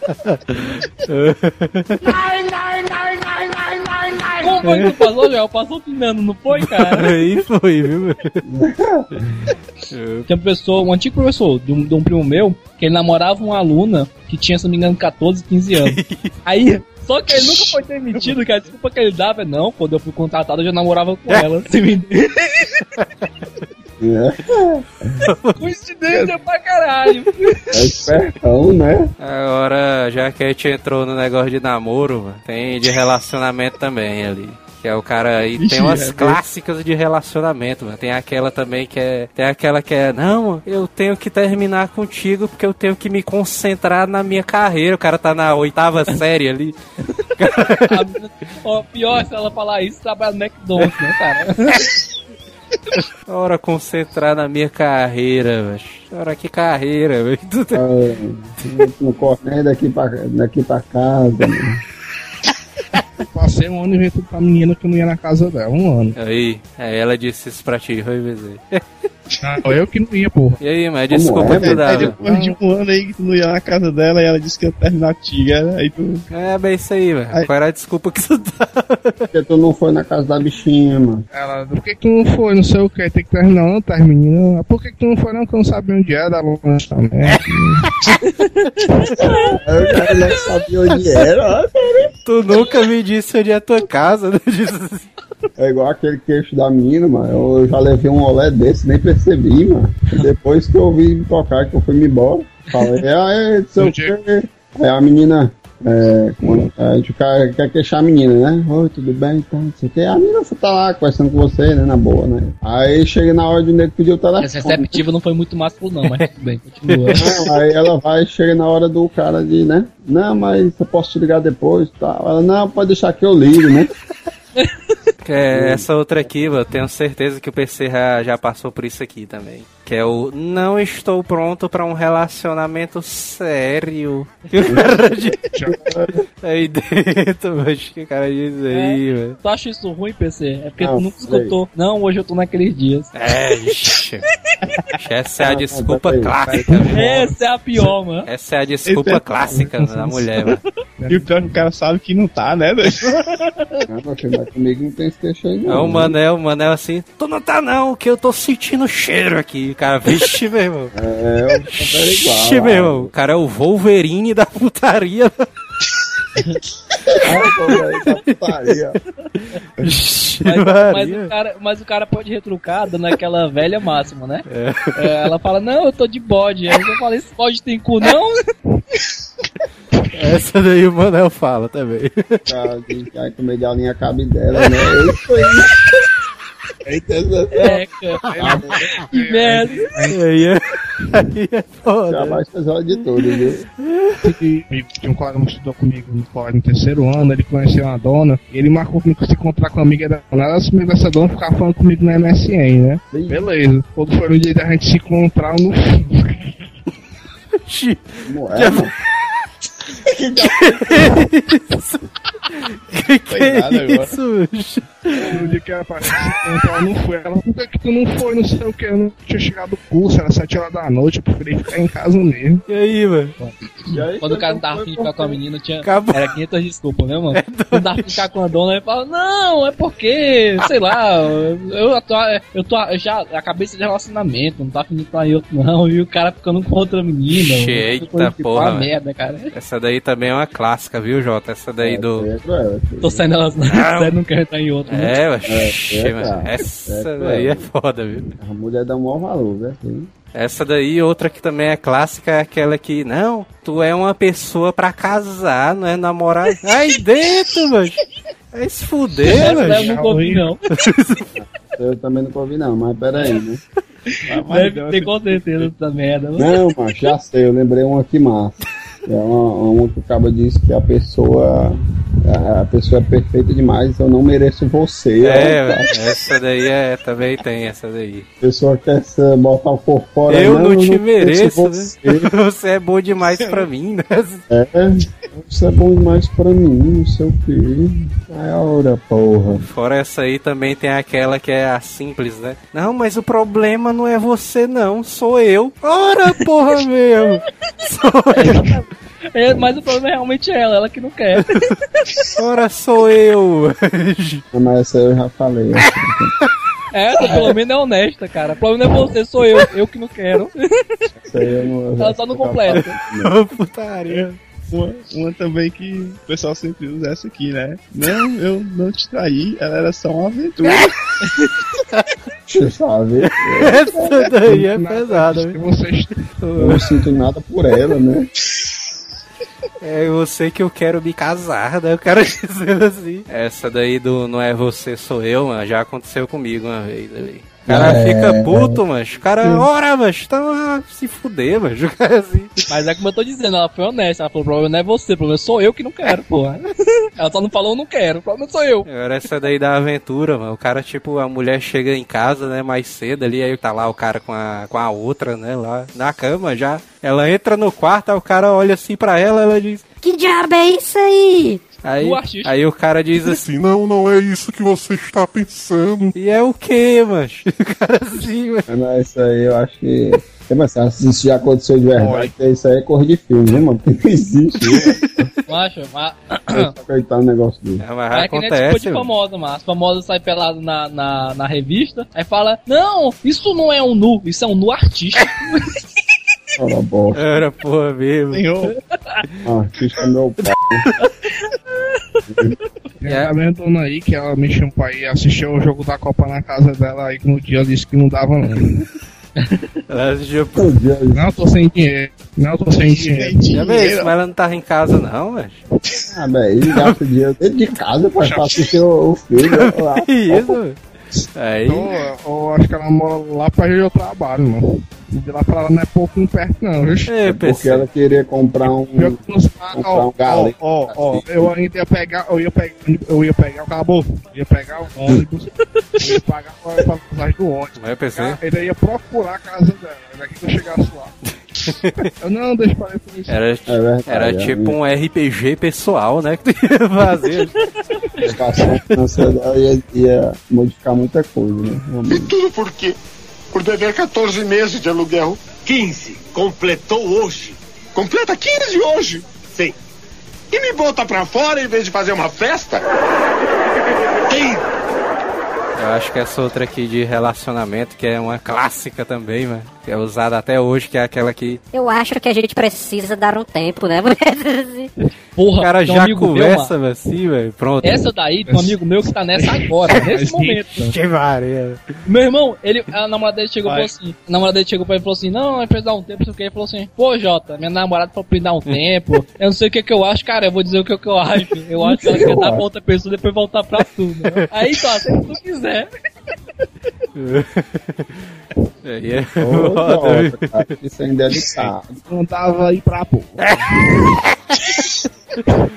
[4.43, 5.49] Como foi que tu passou, Joel?
[5.49, 7.07] Passou finando, não foi, cara?
[7.07, 8.15] Aí foi, viu?
[9.87, 13.43] Tinha uma pessoa, um antigo professor de um, de um primo meu, que ele namorava
[13.43, 16.05] uma aluna que tinha, se não me engano, 14, 15 anos.
[16.45, 18.57] Aí, só que ele nunca foi demitido, cara.
[18.57, 21.33] A desculpa que ele dava é não, quando eu fui contratado, eu já namorava com
[21.33, 21.61] ela.
[21.69, 22.01] Se me...
[24.03, 27.23] É, Coincidência pra caralho.
[27.67, 29.09] é espertão, né?
[29.17, 34.25] Agora, já que a gente entrou no negócio de namoro, mano, tem de relacionamento também
[34.25, 34.49] ali.
[34.83, 35.43] Que é o cara.
[35.43, 37.97] Tem Ixi, umas é clássicas de relacionamento, mano.
[37.97, 39.29] Tem aquela também que é.
[39.33, 40.11] Tem aquela que é.
[40.11, 44.93] Não, eu tenho que terminar contigo porque eu tenho que me concentrar na minha carreira.
[44.93, 46.75] O cara tá na oitava série ali.
[48.61, 51.55] Ó, pior é se ela falar isso, trabalha no McDonald's, né, cara?
[53.25, 55.83] Hora concentrar na minha carreira, velho.
[56.11, 57.39] Hora que carreira, velho.
[57.71, 61.37] Ah, Não corre nem daqui pra, daqui pra casa.
[63.25, 65.69] Passei um ano inventando pra menina que eu não ia na casa dela.
[65.69, 66.13] Um ano.
[66.17, 68.59] Aí, aí ela disse isso pra ti, foi dizer.
[69.63, 70.57] Não, eu que não ia, porra.
[70.61, 73.47] E aí, mas desculpa é, tu depois de um ano aí que tu não ia
[73.47, 75.49] na casa dela e ela disse que ia terminar contigo.
[75.49, 75.75] né?
[75.77, 76.13] Aí tu.
[76.31, 77.27] É bem isso aí, velho.
[77.31, 78.67] Aí- Qual era a desculpa que tu dá?
[79.13, 81.23] Porque tu não foi na casa da bichinha, mano.
[81.33, 82.55] Ela, por que que tu não foi?
[82.55, 84.63] Não sei o que, tem que terminar, não, tá, menina?
[84.65, 85.45] Por que que tu não foi, não?
[85.45, 87.09] Que eu não sabia onde era, longe também.
[89.67, 91.61] Eu já não sabia onde era.
[91.61, 91.67] ó.
[92.25, 94.39] Tu nunca me disse onde é a tua casa, né?
[95.57, 97.59] É igual aquele queixo da menina, mano.
[97.59, 99.93] Eu já levei um olé desse, nem percebi, mano.
[100.21, 102.43] Depois que eu ouvi tocar, que eu fui me embora.
[102.71, 104.43] Falei, ah, não sei o quê.
[104.79, 105.51] Aí a menina,
[105.85, 108.65] é, quando, a gente quer, quer queixar a menina, né?
[108.67, 109.37] Oi, tudo bem?
[109.37, 110.01] Então, não sei o quê.
[110.01, 111.85] A menina tá lá conversando com você, né?
[111.85, 112.41] Na boa, né?
[112.61, 114.45] Aí chega na hora de nego pedir o telefone.
[114.45, 117.13] Essa receptiva não foi muito másculo, não, mas tudo bem, continua.
[117.45, 119.85] Não, aí ela vai, chega na hora do cara de, né?
[120.05, 122.25] Não, mas eu posso te ligar depois e tal.
[122.27, 123.87] Ela, não, pode deixar que eu ligo, né?
[125.25, 129.01] É essa outra aqui, eu tenho certeza que o PC já, já passou por isso
[129.01, 129.63] aqui também.
[129.85, 134.27] Que é o não estou pronto pra um relacionamento sério.
[134.49, 135.31] Que o cara diz
[136.41, 139.37] aí dentro, mas que o cara diz aí, velho.
[139.41, 140.61] Tu acha isso ruim, PC?
[140.65, 141.37] É porque Não, tu nunca sei.
[141.37, 141.69] escutou.
[141.73, 143.09] Não, hoje eu tô naqueles dias.
[143.13, 143.55] É,
[144.17, 145.07] ixi.
[145.09, 146.99] Essa é a Ah, desculpa clássica, velho.
[146.99, 148.23] Essa é a pior, mano.
[148.27, 150.59] Essa é a desculpa clássica da mulher, mano.
[151.09, 152.73] E o pior é que o cara sabe que não tá, né?
[152.73, 152.89] velho?
[154.41, 155.85] Ah, comigo não tem esse queixo aí, É não.
[155.85, 159.73] o Manel, o Manel assim, tu não tá não, que eu tô sentindo cheiro aqui.
[159.75, 160.89] Cara, vixe, meu irmão.
[160.95, 162.63] É, eu era Vixe, igual.
[162.65, 163.01] meu irmão.
[163.03, 165.31] O cara é o Wolverine da putaria.
[170.93, 174.41] Mas, o cara, mas o cara pode retrucar dando aquela velha máxima, né?
[174.97, 176.67] É, ela fala, não, eu tô de bode.
[176.67, 178.33] Aí eu falo, esse bode tem cu, não?
[180.13, 182.09] Essa daí o Manel fala também.
[182.49, 184.77] Cara, de ai, comer de alinha cabe dela, né?
[185.13, 185.43] Isso aí.
[187.51, 188.61] É, cara.
[189.09, 189.73] Que merda.
[189.95, 190.59] Aí é-
[191.13, 192.11] Aí é foda.
[192.11, 193.53] Já mais pesado de tudo, viu?
[194.99, 198.39] Tinha um colega que estudou comigo no colégio no terceiro ano, ele conheceu uma dona,
[198.51, 200.43] e ele marcou comigo se encontrar com a amiga da dona.
[200.45, 202.99] Ela assumiu essa dona ficava falando comigo na MSN, né?
[203.11, 203.83] Beleza.
[203.95, 205.71] Quando foi no dia da gente se encontrar no.
[208.33, 208.91] Como é, mano?
[213.07, 214.81] Que que é isso, bicho?
[215.03, 217.17] No dia que era pra se encontrar, não foi.
[217.17, 218.35] Ela, por que tu não foi?
[218.35, 218.85] Não sei o que.
[218.85, 221.87] Eu não tinha chegado do curso, era sete horas da noite, eu preferi ficar em
[221.87, 222.61] casa mesmo.
[222.67, 223.33] E aí, mano?
[224.19, 225.81] Quando o cara não tava afim de ficar com a menina, tinha.
[225.81, 226.15] Acabou.
[226.15, 227.33] Era 500 desculpas, né, mano?
[227.69, 231.15] Quando tava afim de ficar com a dona, ele fala, não, é porque, sei lá,
[231.21, 232.15] eu tô,
[232.53, 235.49] eu tô eu já a cabeça de relacionamento, não tá afim de ir pra outro,
[235.51, 235.87] não.
[235.87, 237.53] E o cara ficando com outra menina.
[237.53, 238.79] Eita que porra, mano.
[238.79, 239.39] merda, cara.
[239.55, 241.51] Essa daí também é uma clássica, viu, Jota?
[241.51, 242.23] Essa daí do.
[243.01, 244.92] Tô saindo relacionamento, sério, não quero estar em outro.
[244.97, 245.13] Né?
[245.13, 246.27] É, É, oxi, é, mano.
[246.27, 246.41] cara.
[246.51, 248.23] Essa É, daí é foda, viu?
[248.49, 249.73] A mulher dá um maior valor, né?
[249.81, 250.07] Sim.
[250.33, 254.73] Essa daí, outra que também é clássica, é aquela que, não, tu é uma pessoa
[254.73, 256.47] pra casar, não é namorar.
[256.65, 257.91] Aí dentro, mano.
[258.51, 259.73] Aí se fuder, mano.
[259.73, 260.57] eu nunca ouvi, não.
[261.79, 263.57] Eu também nunca ouvi, não, mas peraí, né?
[264.73, 266.31] Deve ter com certeza essa merda.
[266.31, 266.39] mano.
[266.45, 268.55] Não, mas já sei, eu lembrei uma aqui massa.
[269.09, 271.75] É uma, uma que o cabo disse que a pessoa.
[272.61, 275.25] A, pessoa é perfeita demais, eu não mereço você.
[275.25, 278.23] É, mano, essa daí é, também tem essa daí.
[278.37, 280.39] A pessoa quer se botar o por fora.
[280.39, 281.99] Eu não te mereço, você.
[282.03, 282.19] né?
[282.43, 284.03] Você é bom demais pra mim, né?
[284.49, 284.67] É,
[285.47, 288.07] você é bom demais pra mim, não sei o que.
[288.35, 289.59] Ai, ora, porra.
[289.59, 292.55] Fora essa aí também tem aquela que é a simples, né?
[292.73, 295.71] Não, mas o problema não é você não, sou eu.
[295.81, 297.41] Ora, porra mesmo.
[297.83, 299.02] Sou eu.
[299.33, 301.43] É, mas o problema é realmente ela, ela que não quer.
[302.39, 303.73] Ora, sou eu.
[304.53, 305.71] Mas essa eu já falei.
[306.93, 308.53] Essa pelo menos é honesta, cara.
[308.53, 309.57] O problema não é você, sou eu.
[309.73, 310.51] Eu que não quero.
[311.25, 312.03] Essa aí eu não.
[312.03, 312.93] Ela só não completa.
[313.57, 314.33] Putaria.
[314.71, 317.77] Uma, uma também que o pessoal sempre usa essa aqui, né?
[317.93, 320.69] Não, eu não te traí, ela era só uma aventura.
[322.47, 323.21] Você sabe?
[323.61, 325.61] Essa daí é pesada, viu?
[326.41, 328.27] Eu não sinto nada por ela, né?
[329.85, 331.93] É você que eu quero me casar, né?
[331.93, 333.23] O cara dizendo assim.
[333.27, 337.43] Essa daí do não é você, sou eu, mano, já aconteceu comigo uma vez ali.
[337.63, 338.05] O cara É.
[338.05, 339.05] fica puto, mano.
[339.05, 341.75] O cara, ora, mano, tá a se fuder, mano.
[341.85, 342.47] O cara assim.
[342.69, 344.23] Mas é como eu tô dizendo, ela foi honesta.
[344.23, 346.59] Ela falou: o problema não é você, o problema sou eu que não quero, porra.
[347.17, 348.81] Ela só não falou não quero, o problema sou eu.
[348.81, 350.53] Agora essa daí da aventura, mano.
[350.53, 353.87] O cara, tipo, a mulher chega em casa, né, mais cedo ali, aí tá lá
[353.87, 356.81] o cara com a, com a outra, né, lá na cama já.
[357.01, 359.85] Ela entra no quarto, aí o cara olha assim pra ela, ela diz.
[360.01, 361.61] Que diabo é isso aí?
[361.83, 362.49] Aí, O artista.
[362.49, 366.11] aí o cara diz assim, não, não é isso que você está pensando.
[366.15, 367.29] E é o que, mano?
[367.59, 368.63] O cara assim, mano.
[368.77, 370.11] Mas isso aí eu acho que.
[370.49, 373.49] É, mas se isso já aconteceu de verdade, porque isso aí é cor de filme,
[373.49, 373.79] né, mano?
[373.83, 374.59] Porque não existe.
[374.69, 375.31] né?
[375.49, 376.13] Macho, mas.
[376.79, 377.81] Acreditando no negócio dele.
[378.21, 382.07] É que nem tipo de famosa, mas as famosas sai pelado na, na, na revista,
[382.13, 385.25] aí fala, não, isso não é um nu, isso é um nu artístico.
[386.59, 387.21] Ora, bosta.
[387.21, 388.33] Era porra mesmo.
[389.45, 390.53] Artista meu pai.
[393.01, 395.97] E a minha dona aí, que ela me chamou pra ir assistir o jogo da
[395.97, 398.47] Copa na casa dela, aí que no dia disse que não dava não.
[399.89, 400.47] Ela assistiu...
[401.13, 402.11] Não, tô sem dinheiro.
[402.37, 403.43] Não, tô sem dinheiro.
[403.43, 405.51] Já vê isso, mas ela não tava em casa não, mas.
[406.15, 409.49] Ah, velho, ele gasta dinheiro dentro de casa pra pra assistir o, o filme.
[409.81, 409.95] lá.
[410.07, 410.75] Isso, velho?
[411.35, 411.67] Aí.
[411.67, 411.89] Eu,
[412.25, 414.83] eu acho que ela mora lá pra onde eu trabalho, mano.
[415.21, 417.13] De lá pra lá não é pouco perto, não, viu?
[417.15, 418.85] É, Porque ela queria comprar um.
[418.85, 420.57] comprar um galego.
[420.59, 422.75] Ó, ó, eu ainda ia pegar, eu ia pegar,
[423.07, 424.05] eu ia pegar, acabou.
[424.33, 425.47] Eu ia pegar o ônibus,
[425.93, 427.79] eu ia pagar pra pra passagem do ônibus.
[427.81, 428.25] Mas eu pensei.
[428.41, 431.07] Ele ia procurar a casa dela, daqui que eu chegasse lá.
[432.21, 433.31] Eu não, deixa pra isso.
[433.31, 434.79] Era, verdade, era é tipo mesmo.
[434.79, 436.35] um RPG pessoal, né?
[436.35, 437.49] Que tu ia fazer.
[438.17, 441.79] A educação financeira ia, ia modificar muita coisa, né?
[442.15, 442.93] E tudo por quê?
[443.53, 445.37] Por dever 14 meses de aluguel.
[445.65, 446.17] 15.
[446.33, 447.55] Completou hoje.
[447.93, 449.23] Completa 15 hoje?
[449.55, 449.73] Sim.
[450.51, 452.81] E me bota pra fora em vez de fazer uma festa?
[454.29, 454.53] Quem?
[455.81, 459.72] Eu acho que essa outra aqui de relacionamento, que é uma clássica também, mano.
[459.83, 463.17] Que é usada até hoje, que é aquela que Eu acho que a gente precisa
[463.17, 464.01] dar um tempo, né?
[465.35, 466.91] Porra, o cara um já amigo meu, conversa mano.
[466.91, 467.53] assim, velho.
[467.53, 467.83] Pronto.
[467.85, 470.67] Essa daí um amigo meu que tá nessa agora, nesse momento.
[470.91, 471.75] Que varia.
[472.05, 474.95] Meu irmão, ele, a namorada dele chegou e falou assim: a namorada dele chegou pra
[474.95, 476.43] ele e falou assim: Não, vai precisar um tempo, não sei o que.
[476.43, 479.25] Ele falou assim: Pô, Jota, minha namorada falou pra me dar um tempo.
[479.39, 480.45] Eu não sei o que, que eu acho, cara.
[480.45, 481.47] Eu vou dizer o que, que eu acho.
[481.69, 484.03] Eu acho que ela quer dar pra outra pessoa e depois voltar pra tu.
[484.05, 484.47] Né?
[484.51, 485.89] Aí, só, se tu quiser.
[488.83, 491.87] Aí é cara, isso ainda é delicado.
[492.09, 493.21] Não tava aí pra pô.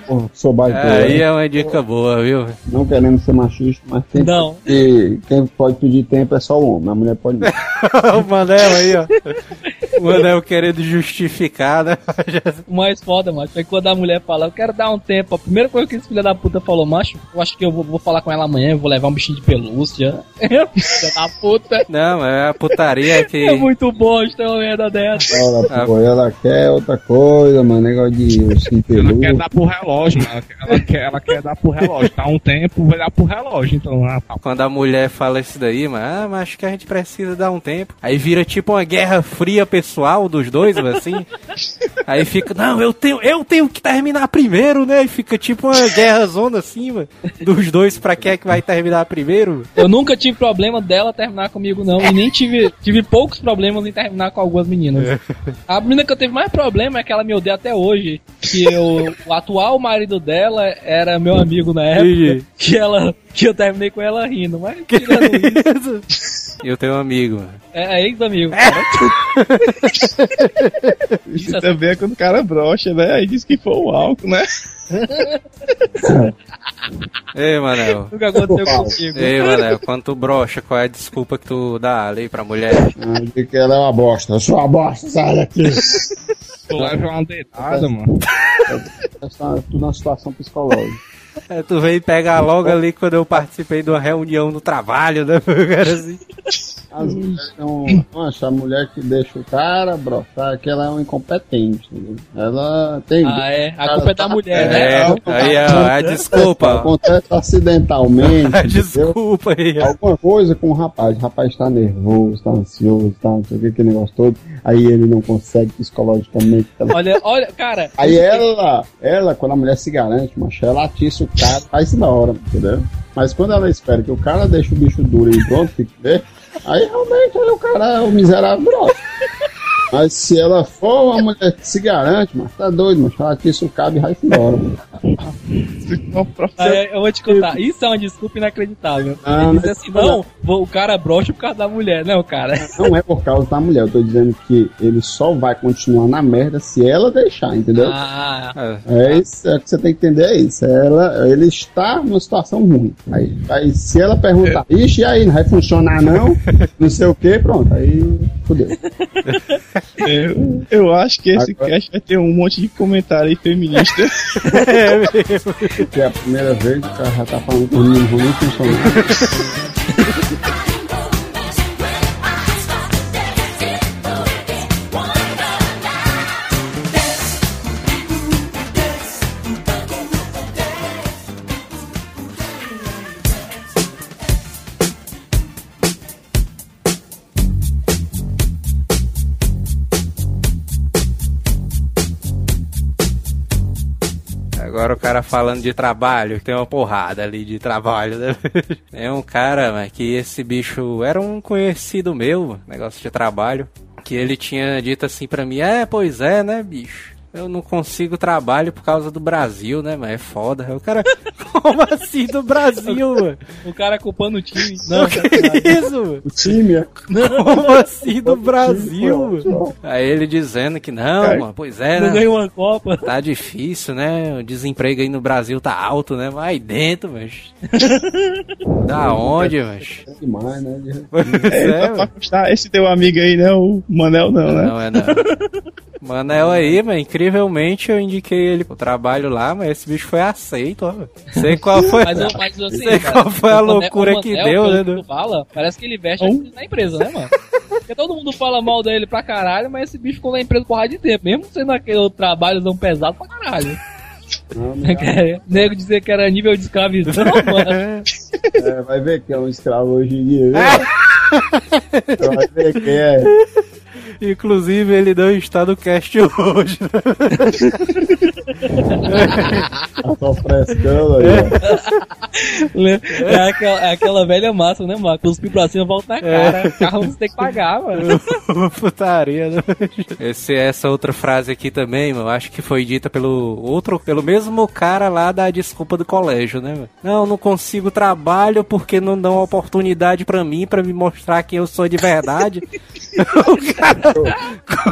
[0.07, 0.95] Pô, sou baitola.
[0.95, 2.47] Aí é uma dica boa, viu?
[2.67, 4.55] Não querendo ser machista, mas quem, Não.
[4.55, 7.49] Pode, quem pode pedir tempo é só o homem, a mulher pode não.
[8.21, 9.07] o Manel aí, ó.
[9.99, 11.99] O Manel querendo justificar, né?
[12.67, 15.35] O mais foda, macho, foi quando a mulher fala, eu quero dar um tempo.
[15.35, 17.83] A primeira coisa que esse filho da puta falou, macho, eu acho que eu vou,
[17.83, 20.21] vou falar com ela amanhã, eu vou levar um bichinho de pelúcia.
[20.37, 21.87] filho da puta.
[21.89, 23.47] Não, é a putaria que.
[23.47, 25.37] É muito bosta uma merda dessa.
[25.37, 29.46] Ela, pô, ela quer outra coisa, mano, negócio de ursinho Ela peludo.
[29.47, 30.31] Dar pro relógio, mano.
[30.35, 32.11] Ela quer, ela quer, ela quer dar pro relógio.
[32.11, 33.77] Tá um tempo, vai dar pro relógio.
[33.77, 34.35] Então, ah, tá.
[34.41, 37.51] Quando a mulher fala isso daí, mano, ah, mas acho que a gente precisa dar
[37.51, 37.95] um tempo.
[38.03, 41.15] Aí vira tipo uma guerra fria pessoal dos dois, assim.
[42.07, 45.03] Aí fica, não, eu tenho, eu tenho que terminar primeiro, né?
[45.03, 47.09] E fica tipo uma guerra zona assim, mano,
[47.41, 49.65] dos dois pra quem é que vai terminar primeiro.
[49.75, 52.01] Eu nunca tive problema dela terminar comigo, não.
[52.01, 55.19] E nem tive, tive poucos problemas em terminar com algumas meninas.
[55.67, 58.21] A menina que eu tive mais problema é que ela me odeia até hoje.
[58.41, 62.47] Que eu, o atual marido dela era meu amigo na época.
[62.57, 63.15] Que ela.
[63.33, 64.59] Que eu terminei com ela rindo.
[64.59, 66.37] Mas tirando isso.
[66.65, 67.55] Eu tenho um amigo, mano.
[67.73, 68.77] É, é ex-amigo, cara.
[71.29, 73.13] Isso também é quando o cara brocha, né?
[73.13, 74.43] Aí diz que foi o álcool, né?
[77.35, 78.09] Ei, Manel.
[78.11, 79.19] Nunca aconteceu comigo.
[79.19, 82.75] Ei, Manel, quando tu brocha, qual é a desculpa que tu dá ali pra mulher?
[82.75, 84.33] Ah, que ela é uma bosta.
[84.33, 85.65] Eu sou uma bosta, sai daqui.
[86.69, 88.19] Tu leva uma deitada, mano.
[88.19, 91.17] Tá tudo numa situação psicológica.
[91.49, 95.41] É, tu veio pegar logo ali quando eu participei de uma reunião no trabalho, né?
[95.45, 96.19] Cara, assim.
[96.97, 97.85] As mulheres não.
[98.15, 101.87] Nossa, a mulher que deixa o cara brochar, que ela é um incompetente.
[101.93, 102.17] entendeu?
[102.35, 103.25] Ela tem.
[103.27, 103.75] Ah, é.
[103.77, 105.17] A culpa é da tá- mulher, É, né?
[105.27, 106.75] aí é, é desculpa.
[106.77, 108.67] Acontece acidentalmente.
[108.69, 109.79] Desculpa aí.
[109.81, 111.17] Alguma coisa com o rapaz.
[111.17, 114.37] O rapaz tá nervoso, tá ansioso, tá não sei o que, aquele negócio todo.
[114.65, 116.69] Aí ele não consegue psicologicamente.
[116.79, 117.91] tá- Olha, olha, cara.
[117.97, 122.07] Aí ela, ela, quando a mulher se garante, macho, ela atiça o cara, faz na
[122.09, 122.83] hora, entendeu?
[123.15, 126.23] Mas quando ela espera que o cara deixe o bicho duro e pronto, fique ver,
[126.65, 128.91] aí realmente aí o cara, o miserável.
[129.93, 133.65] Mas se ela for uma mulher que se garante, mas tá doido, mas ela atiça
[133.65, 134.57] o cabo e vai embora.
[134.57, 134.79] mano.
[136.59, 139.17] Ah, é, eu vou te contar, isso é uma desculpa inacreditável.
[139.25, 142.05] Ah, Ele diz assim, não, vou- o cara brocha por causa da mulher.
[142.05, 142.55] Não, cara.
[142.79, 146.21] Não é por causa da mulher, eu tô dizendo que ele só vai continuar na
[146.23, 147.89] merda se ela deixar, entendeu?
[147.93, 150.65] Ah, É isso, é o que você tem que entender, é isso.
[150.65, 152.95] Ela, ele está numa situação ruim.
[153.13, 156.37] Aí, aí se ela perguntar, ixi, e aí, não vai funcionar não?
[156.79, 158.69] Não sei o que, pronto, aí fudeu.
[159.99, 163.95] Eu, eu acho que esse cast vai ter um monte de comentário aí feminista.
[164.67, 165.55] É mesmo.
[165.91, 168.33] Que é a primeira vez que o cara já tá falando os meninos vão nem
[194.77, 198.37] Agora o cara falando de trabalho, tem uma porrada ali de trabalho, né?
[198.93, 203.67] É um cara, que esse bicho era um conhecido meu, negócio de trabalho,
[204.05, 207.16] que ele tinha dito assim pra mim, é, pois é, né, bicho?
[207.37, 210.75] Eu não consigo trabalho por causa do Brasil, né, mas é foda.
[210.75, 211.05] O cara,
[211.53, 213.39] como assim do Brasil, mano?
[213.67, 214.79] o cara culpando o time.
[214.89, 216.23] Não, que isso, mano?
[216.25, 216.87] O time é.
[217.43, 219.19] Como assim do Brasil?
[219.19, 219.75] mano?
[219.83, 222.15] Aí ele dizendo que não, mano, pois é, não né?
[222.15, 222.97] ganhou uma Copa.
[222.97, 224.39] Tá difícil, né?
[224.39, 226.31] O desemprego aí no Brasil tá alto, né?
[226.31, 227.53] Mas aí dentro, mas.
[228.87, 230.05] Da onde, mas?
[230.07, 230.81] É demais, né?
[231.53, 233.53] É, É, esse teu amigo aí, né?
[233.53, 234.63] O Manel não, né?
[234.65, 235.03] Não é não.
[236.01, 240.85] Manel aí, mas incrivelmente eu indiquei ele pro trabalho lá, mas esse bicho foi aceito,
[240.87, 240.95] ó.
[241.33, 242.05] Sei qual foi.
[242.05, 244.45] Mas, mas assim, sei cara, qual foi a Manel- loucura o que Manel,
[244.85, 245.01] deu, né?
[245.03, 247.29] que fala, parece que ele veste a camisa da empresa, né, mano?
[247.69, 250.89] Porque todo mundo fala mal dele pra caralho, mas esse bicho ficou na empresa por
[250.89, 253.79] de tempo, mesmo sendo aquele trabalho tão pesado pra caralho.
[255.01, 257.13] É, Nego dizer que era nível de escravidão,
[257.47, 258.03] mano.
[258.55, 260.45] É, vai ver que é um escravo hoje em dia.
[260.51, 260.53] viu?
[262.37, 263.25] Vai ver que é.
[264.21, 266.79] Inclusive, ele não está no cast hoje.
[270.19, 271.27] Tô frescando aí.
[273.25, 275.19] É aquela, é aquela velha massa, né, mano?
[275.19, 276.71] Cuspir pra cima, volta na cara.
[276.73, 278.21] Carro você tem que pagar, mano.
[278.79, 279.63] Putaria, né?
[280.21, 284.67] Esse, essa outra frase aqui também, mano, acho que foi dita pelo outro, pelo mesmo
[284.69, 286.75] cara lá da desculpa do colégio, né?
[286.75, 286.89] mano?
[287.03, 291.67] Não, não consigo trabalho porque não dão oportunidade pra mim pra me mostrar quem eu
[291.67, 292.63] sou de verdade.
[293.47, 294.06] o cara...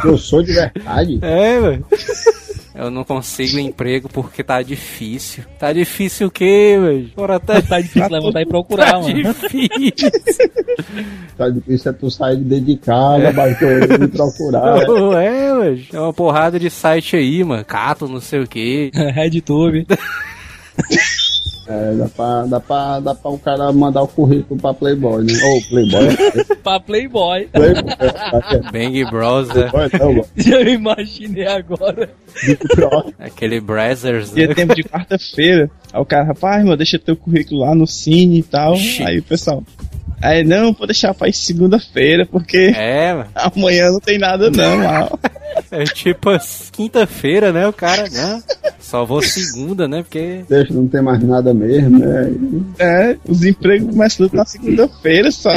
[0.03, 1.19] Eu sou de verdade.
[1.25, 1.85] É, velho.
[2.73, 5.45] Eu não consigo emprego porque tá difícil.
[5.57, 7.09] Tá difícil o quê, velho?
[7.15, 9.13] Porra, tá, tá difícil levantar e procurar, tá mano.
[9.13, 10.11] difícil.
[11.37, 14.83] Tá difícil é tu sair de dentro de casa, baixar o olho e procurar.
[14.87, 15.85] Não é, velho.
[15.93, 17.63] É uma porrada de site aí, mano.
[17.63, 18.91] Cato, não sei o quê.
[18.93, 19.87] RedTube.
[21.67, 25.33] É, dá pra, dá, pra, dá pra o cara mandar o currículo pra Playboy, né?
[25.43, 26.07] Ou Playboy.
[26.63, 27.47] pra Playboy.
[27.47, 27.83] Playboy.
[28.71, 29.03] Bang
[29.99, 30.25] não, mano.
[30.45, 32.09] Eu imaginei agora.
[33.17, 34.31] Aquele Brazzers.
[34.33, 35.69] Dia tempo de quarta-feira.
[35.91, 38.75] Aí o cara, rapaz, mano, deixa teu currículo lá no Cine e tal.
[39.05, 39.63] Aí o pessoal.
[40.21, 43.29] Aí, não, vou deixar pra ir segunda-feira, porque É, mano.
[43.35, 45.19] amanhã não tem nada não, mal.
[45.71, 46.29] É tipo
[46.71, 47.67] quinta-feira, né?
[47.67, 48.41] O cara, né?
[48.79, 50.03] Só vou segunda, né?
[50.03, 50.43] Porque.
[50.47, 52.31] Deixa, não tem mais nada mesmo, né?
[52.77, 55.51] É, os empregos começam na segunda-feira só.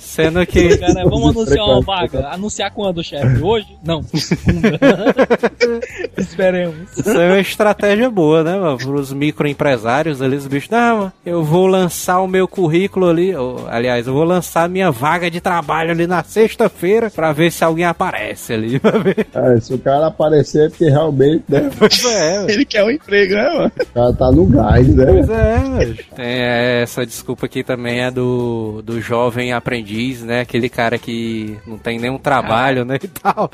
[0.00, 0.78] Sendo que.
[0.78, 2.28] Cara, vamos anunciar uma vaga.
[2.28, 3.42] Anunciar quando, chefe?
[3.42, 3.76] Hoje?
[3.84, 4.02] Não.
[4.02, 4.78] Segunda.
[6.16, 6.76] Esperemos.
[6.96, 8.78] Isso é uma estratégia boa, né, mano?
[8.78, 10.70] Pros microempresários ali, os bichos.
[10.70, 13.34] Não, mano, eu vou lançar o meu currículo ali.
[13.34, 17.50] ou, aliás, eu vou lançar a minha vaga de trabalho ali na sexta-feira pra ver
[17.50, 18.80] se alguém aparece ali.
[19.34, 21.70] É, se o cara aparecer é porque realmente, né?
[21.78, 22.50] Pois é, mano.
[22.50, 23.72] Ele quer um emprego, né, mano?
[23.80, 25.06] O cara tá no gás, né?
[25.06, 25.98] Pois é, velho.
[26.14, 30.40] Tem é, essa desculpa aqui também é do, do jovem aprendiz, né?
[30.40, 32.98] Aquele cara que não tem nenhum trabalho, né?
[33.02, 33.50] E tal.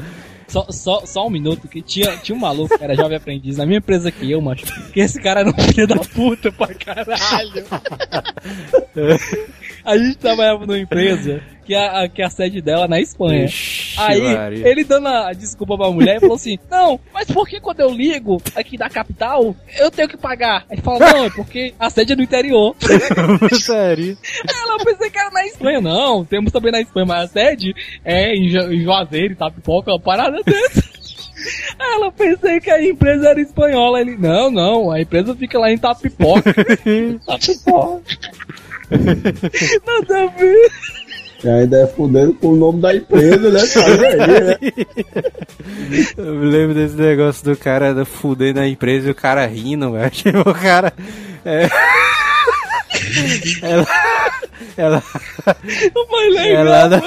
[0.48, 3.66] Só, só, só um minuto, que tinha, tinha um maluco que era jovem aprendiz na
[3.66, 4.64] minha empresa aqui, eu, macho.
[4.92, 7.64] Que esse cara era um filho da puta pra caralho.
[9.84, 13.44] A gente trabalhava numa empresa que a, que a sede dela é na Espanha.
[13.44, 14.66] Ixi, Aí, Maria.
[14.66, 17.90] ele dando a desculpa pra mulher e falou assim: Não, mas por que quando eu
[17.90, 20.64] ligo aqui da capital, eu tenho que pagar?
[20.70, 22.74] Aí ele falou: Não, é porque a sede é no interior.
[23.60, 24.16] Sério.
[24.48, 25.80] Ela pensei que era na Espanha.
[25.82, 30.00] Não, temos também na Espanha, mas a sede é em, Ju- em Juazeiro, Itapipoca, uma
[30.00, 30.80] parada dessa.
[31.78, 34.00] Aí Ela pensei que a empresa era espanhola.
[34.00, 36.50] Ele, não, não, a empresa fica lá em Itapipoca.
[36.86, 38.02] Itapipoca.
[39.86, 40.70] Nada a ver.
[41.42, 43.60] E ainda é fudendo com o nome da empresa, né?
[44.20, 44.56] Aí, né?
[46.16, 50.10] Eu me lembro desse negócio do cara fuder na empresa e o cara rindo, velho.
[50.18, 50.92] Tipo, o cara.
[51.44, 51.68] É...
[53.62, 53.86] ela.
[54.76, 55.02] Ela.
[55.94, 57.02] O mais legal, Ela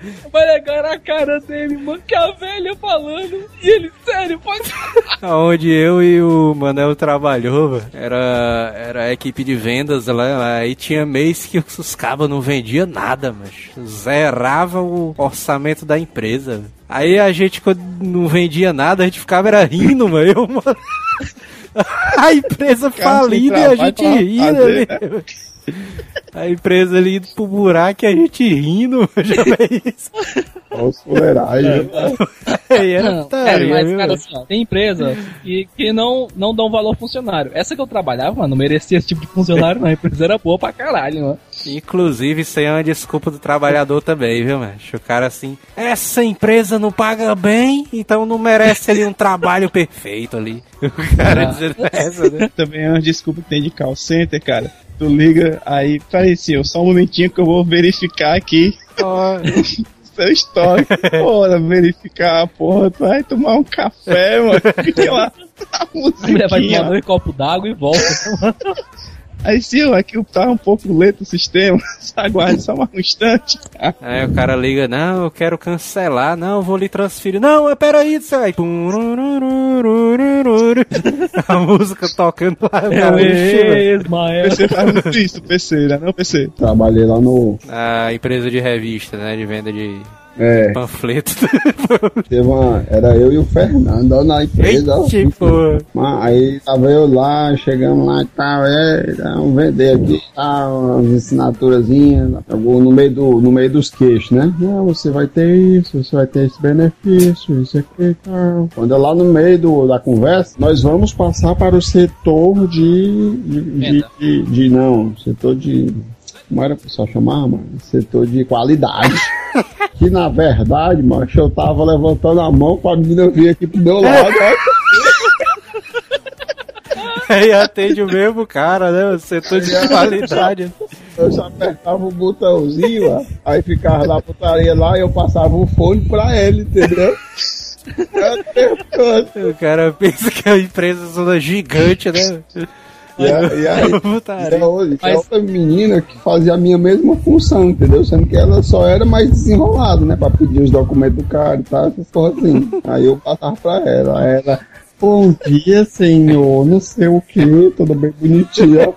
[0.00, 3.44] o mais legal era a cara dele, mano, que a velha falando.
[3.60, 4.72] E ele, sério, pode
[5.22, 10.58] Onde eu e o Manel trabalhou, era, era a equipe de vendas lá.
[10.58, 16.64] Aí tinha mês que os cabos não vendiam nada, mas zerava o orçamento da empresa.
[16.88, 20.30] Aí a gente, quando não vendia nada, a gente ficava era rindo, mano.
[20.30, 20.76] Eu, mano.
[22.16, 25.24] A empresa falida e a gente rindo fazer, ali.
[26.32, 30.10] A empresa ali indo pro buraco e a gente rindo, já vê isso.
[30.70, 31.90] Olha os fuleiragem.
[32.70, 36.54] Aí era Não, putaria, é, mas, cara, assim, ó, tem empresa que, que não, não
[36.54, 37.50] dão valor ao funcionário.
[37.54, 39.88] Essa que eu trabalhava, mano, não merecia esse tipo de funcionário, não.
[39.88, 41.38] A empresa era boa pra caralho, mano.
[41.66, 44.74] Inclusive, isso aí é uma desculpa do trabalhador também, viu, mano?
[44.94, 50.36] O cara assim, essa empresa não paga bem, então não merece ali um trabalho perfeito
[50.36, 50.62] ali.
[50.82, 51.44] O cara Ah.
[51.46, 52.48] dizendo essa, né?
[52.54, 54.72] Também é uma desculpa que tem de call center, cara.
[54.98, 58.76] Tu liga, aí, peraí, senhor, só um momentinho que eu vou verificar aqui
[60.14, 60.92] seu histórico.
[61.10, 64.60] Porra, verificar, porra, tu vai tomar um café, mano.
[64.84, 65.32] Fica lá,
[65.72, 65.88] a A
[66.28, 68.00] mulher vai tomar dois copos d'água e volta.
[69.44, 71.78] Aí, senhor, aqui tá um pouco lento o sistema,
[72.16, 73.58] aguarde só mais um instante.
[74.00, 77.40] Aí o cara liga, não, eu quero cancelar, não, eu vou lhe transferir.
[77.40, 78.54] Não, mas peraí, você vai.
[81.46, 82.82] A música tocando lá.
[82.90, 83.78] É na mochila.
[83.78, 84.48] Ismael.
[84.48, 85.98] PC faz muito isso, PC, né?
[86.02, 86.50] Não, PC.
[86.56, 87.58] Trabalhei lá no.
[87.68, 89.36] A empresa de revista, né?
[89.36, 90.00] De venda de
[90.38, 91.32] É, panfleto.
[92.28, 92.84] teve uma.
[92.88, 94.94] Era eu e o Fernando na empresa.
[95.92, 101.14] Mas aí tava eu lá, chegamos lá e tal, é, vamos vender aqui, tal, umas
[101.14, 104.52] assinaturazinhas, no meio, do, no meio dos queixos, né?
[104.58, 108.68] Não, você vai ter isso, você vai ter esse benefício, isso aqui e tal.
[108.74, 113.32] Quando é lá no meio do, da conversa, nós vamos passar para o setor de.
[113.38, 115.92] de, de, de- de- não, setor de.
[116.48, 117.66] Como era o pessoal chamava, mano?
[117.82, 119.14] Setor de qualidade.
[119.98, 124.00] que na verdade, mano, eu tava levantando a mão pra menina vir aqui pro meu
[124.00, 124.32] lado.
[127.28, 129.14] Aí atende o mesmo cara, né?
[129.14, 130.72] O setor de qualidade.
[131.18, 135.66] Eu só apertava o botãozinho, ó, aí ficava na putaria lá e eu passava o
[135.66, 137.14] fone pra ele, entendeu?
[139.48, 142.42] O cara pensa que a empresa é gigante, né?
[143.18, 143.68] E, a- e e
[144.62, 148.04] a outra- e a outra menina que fazia a minha mesma função, entendeu?
[148.04, 150.16] Sendo que ela só era mais desenrolada, né?
[150.16, 152.70] Pra pedir os documentos do cara e tal, essas coisas assim.
[152.84, 154.60] Aí eu passava pra ela, aí ela.
[155.00, 158.94] Bom dia, senhor, não sei o que, tudo bem bonitinho.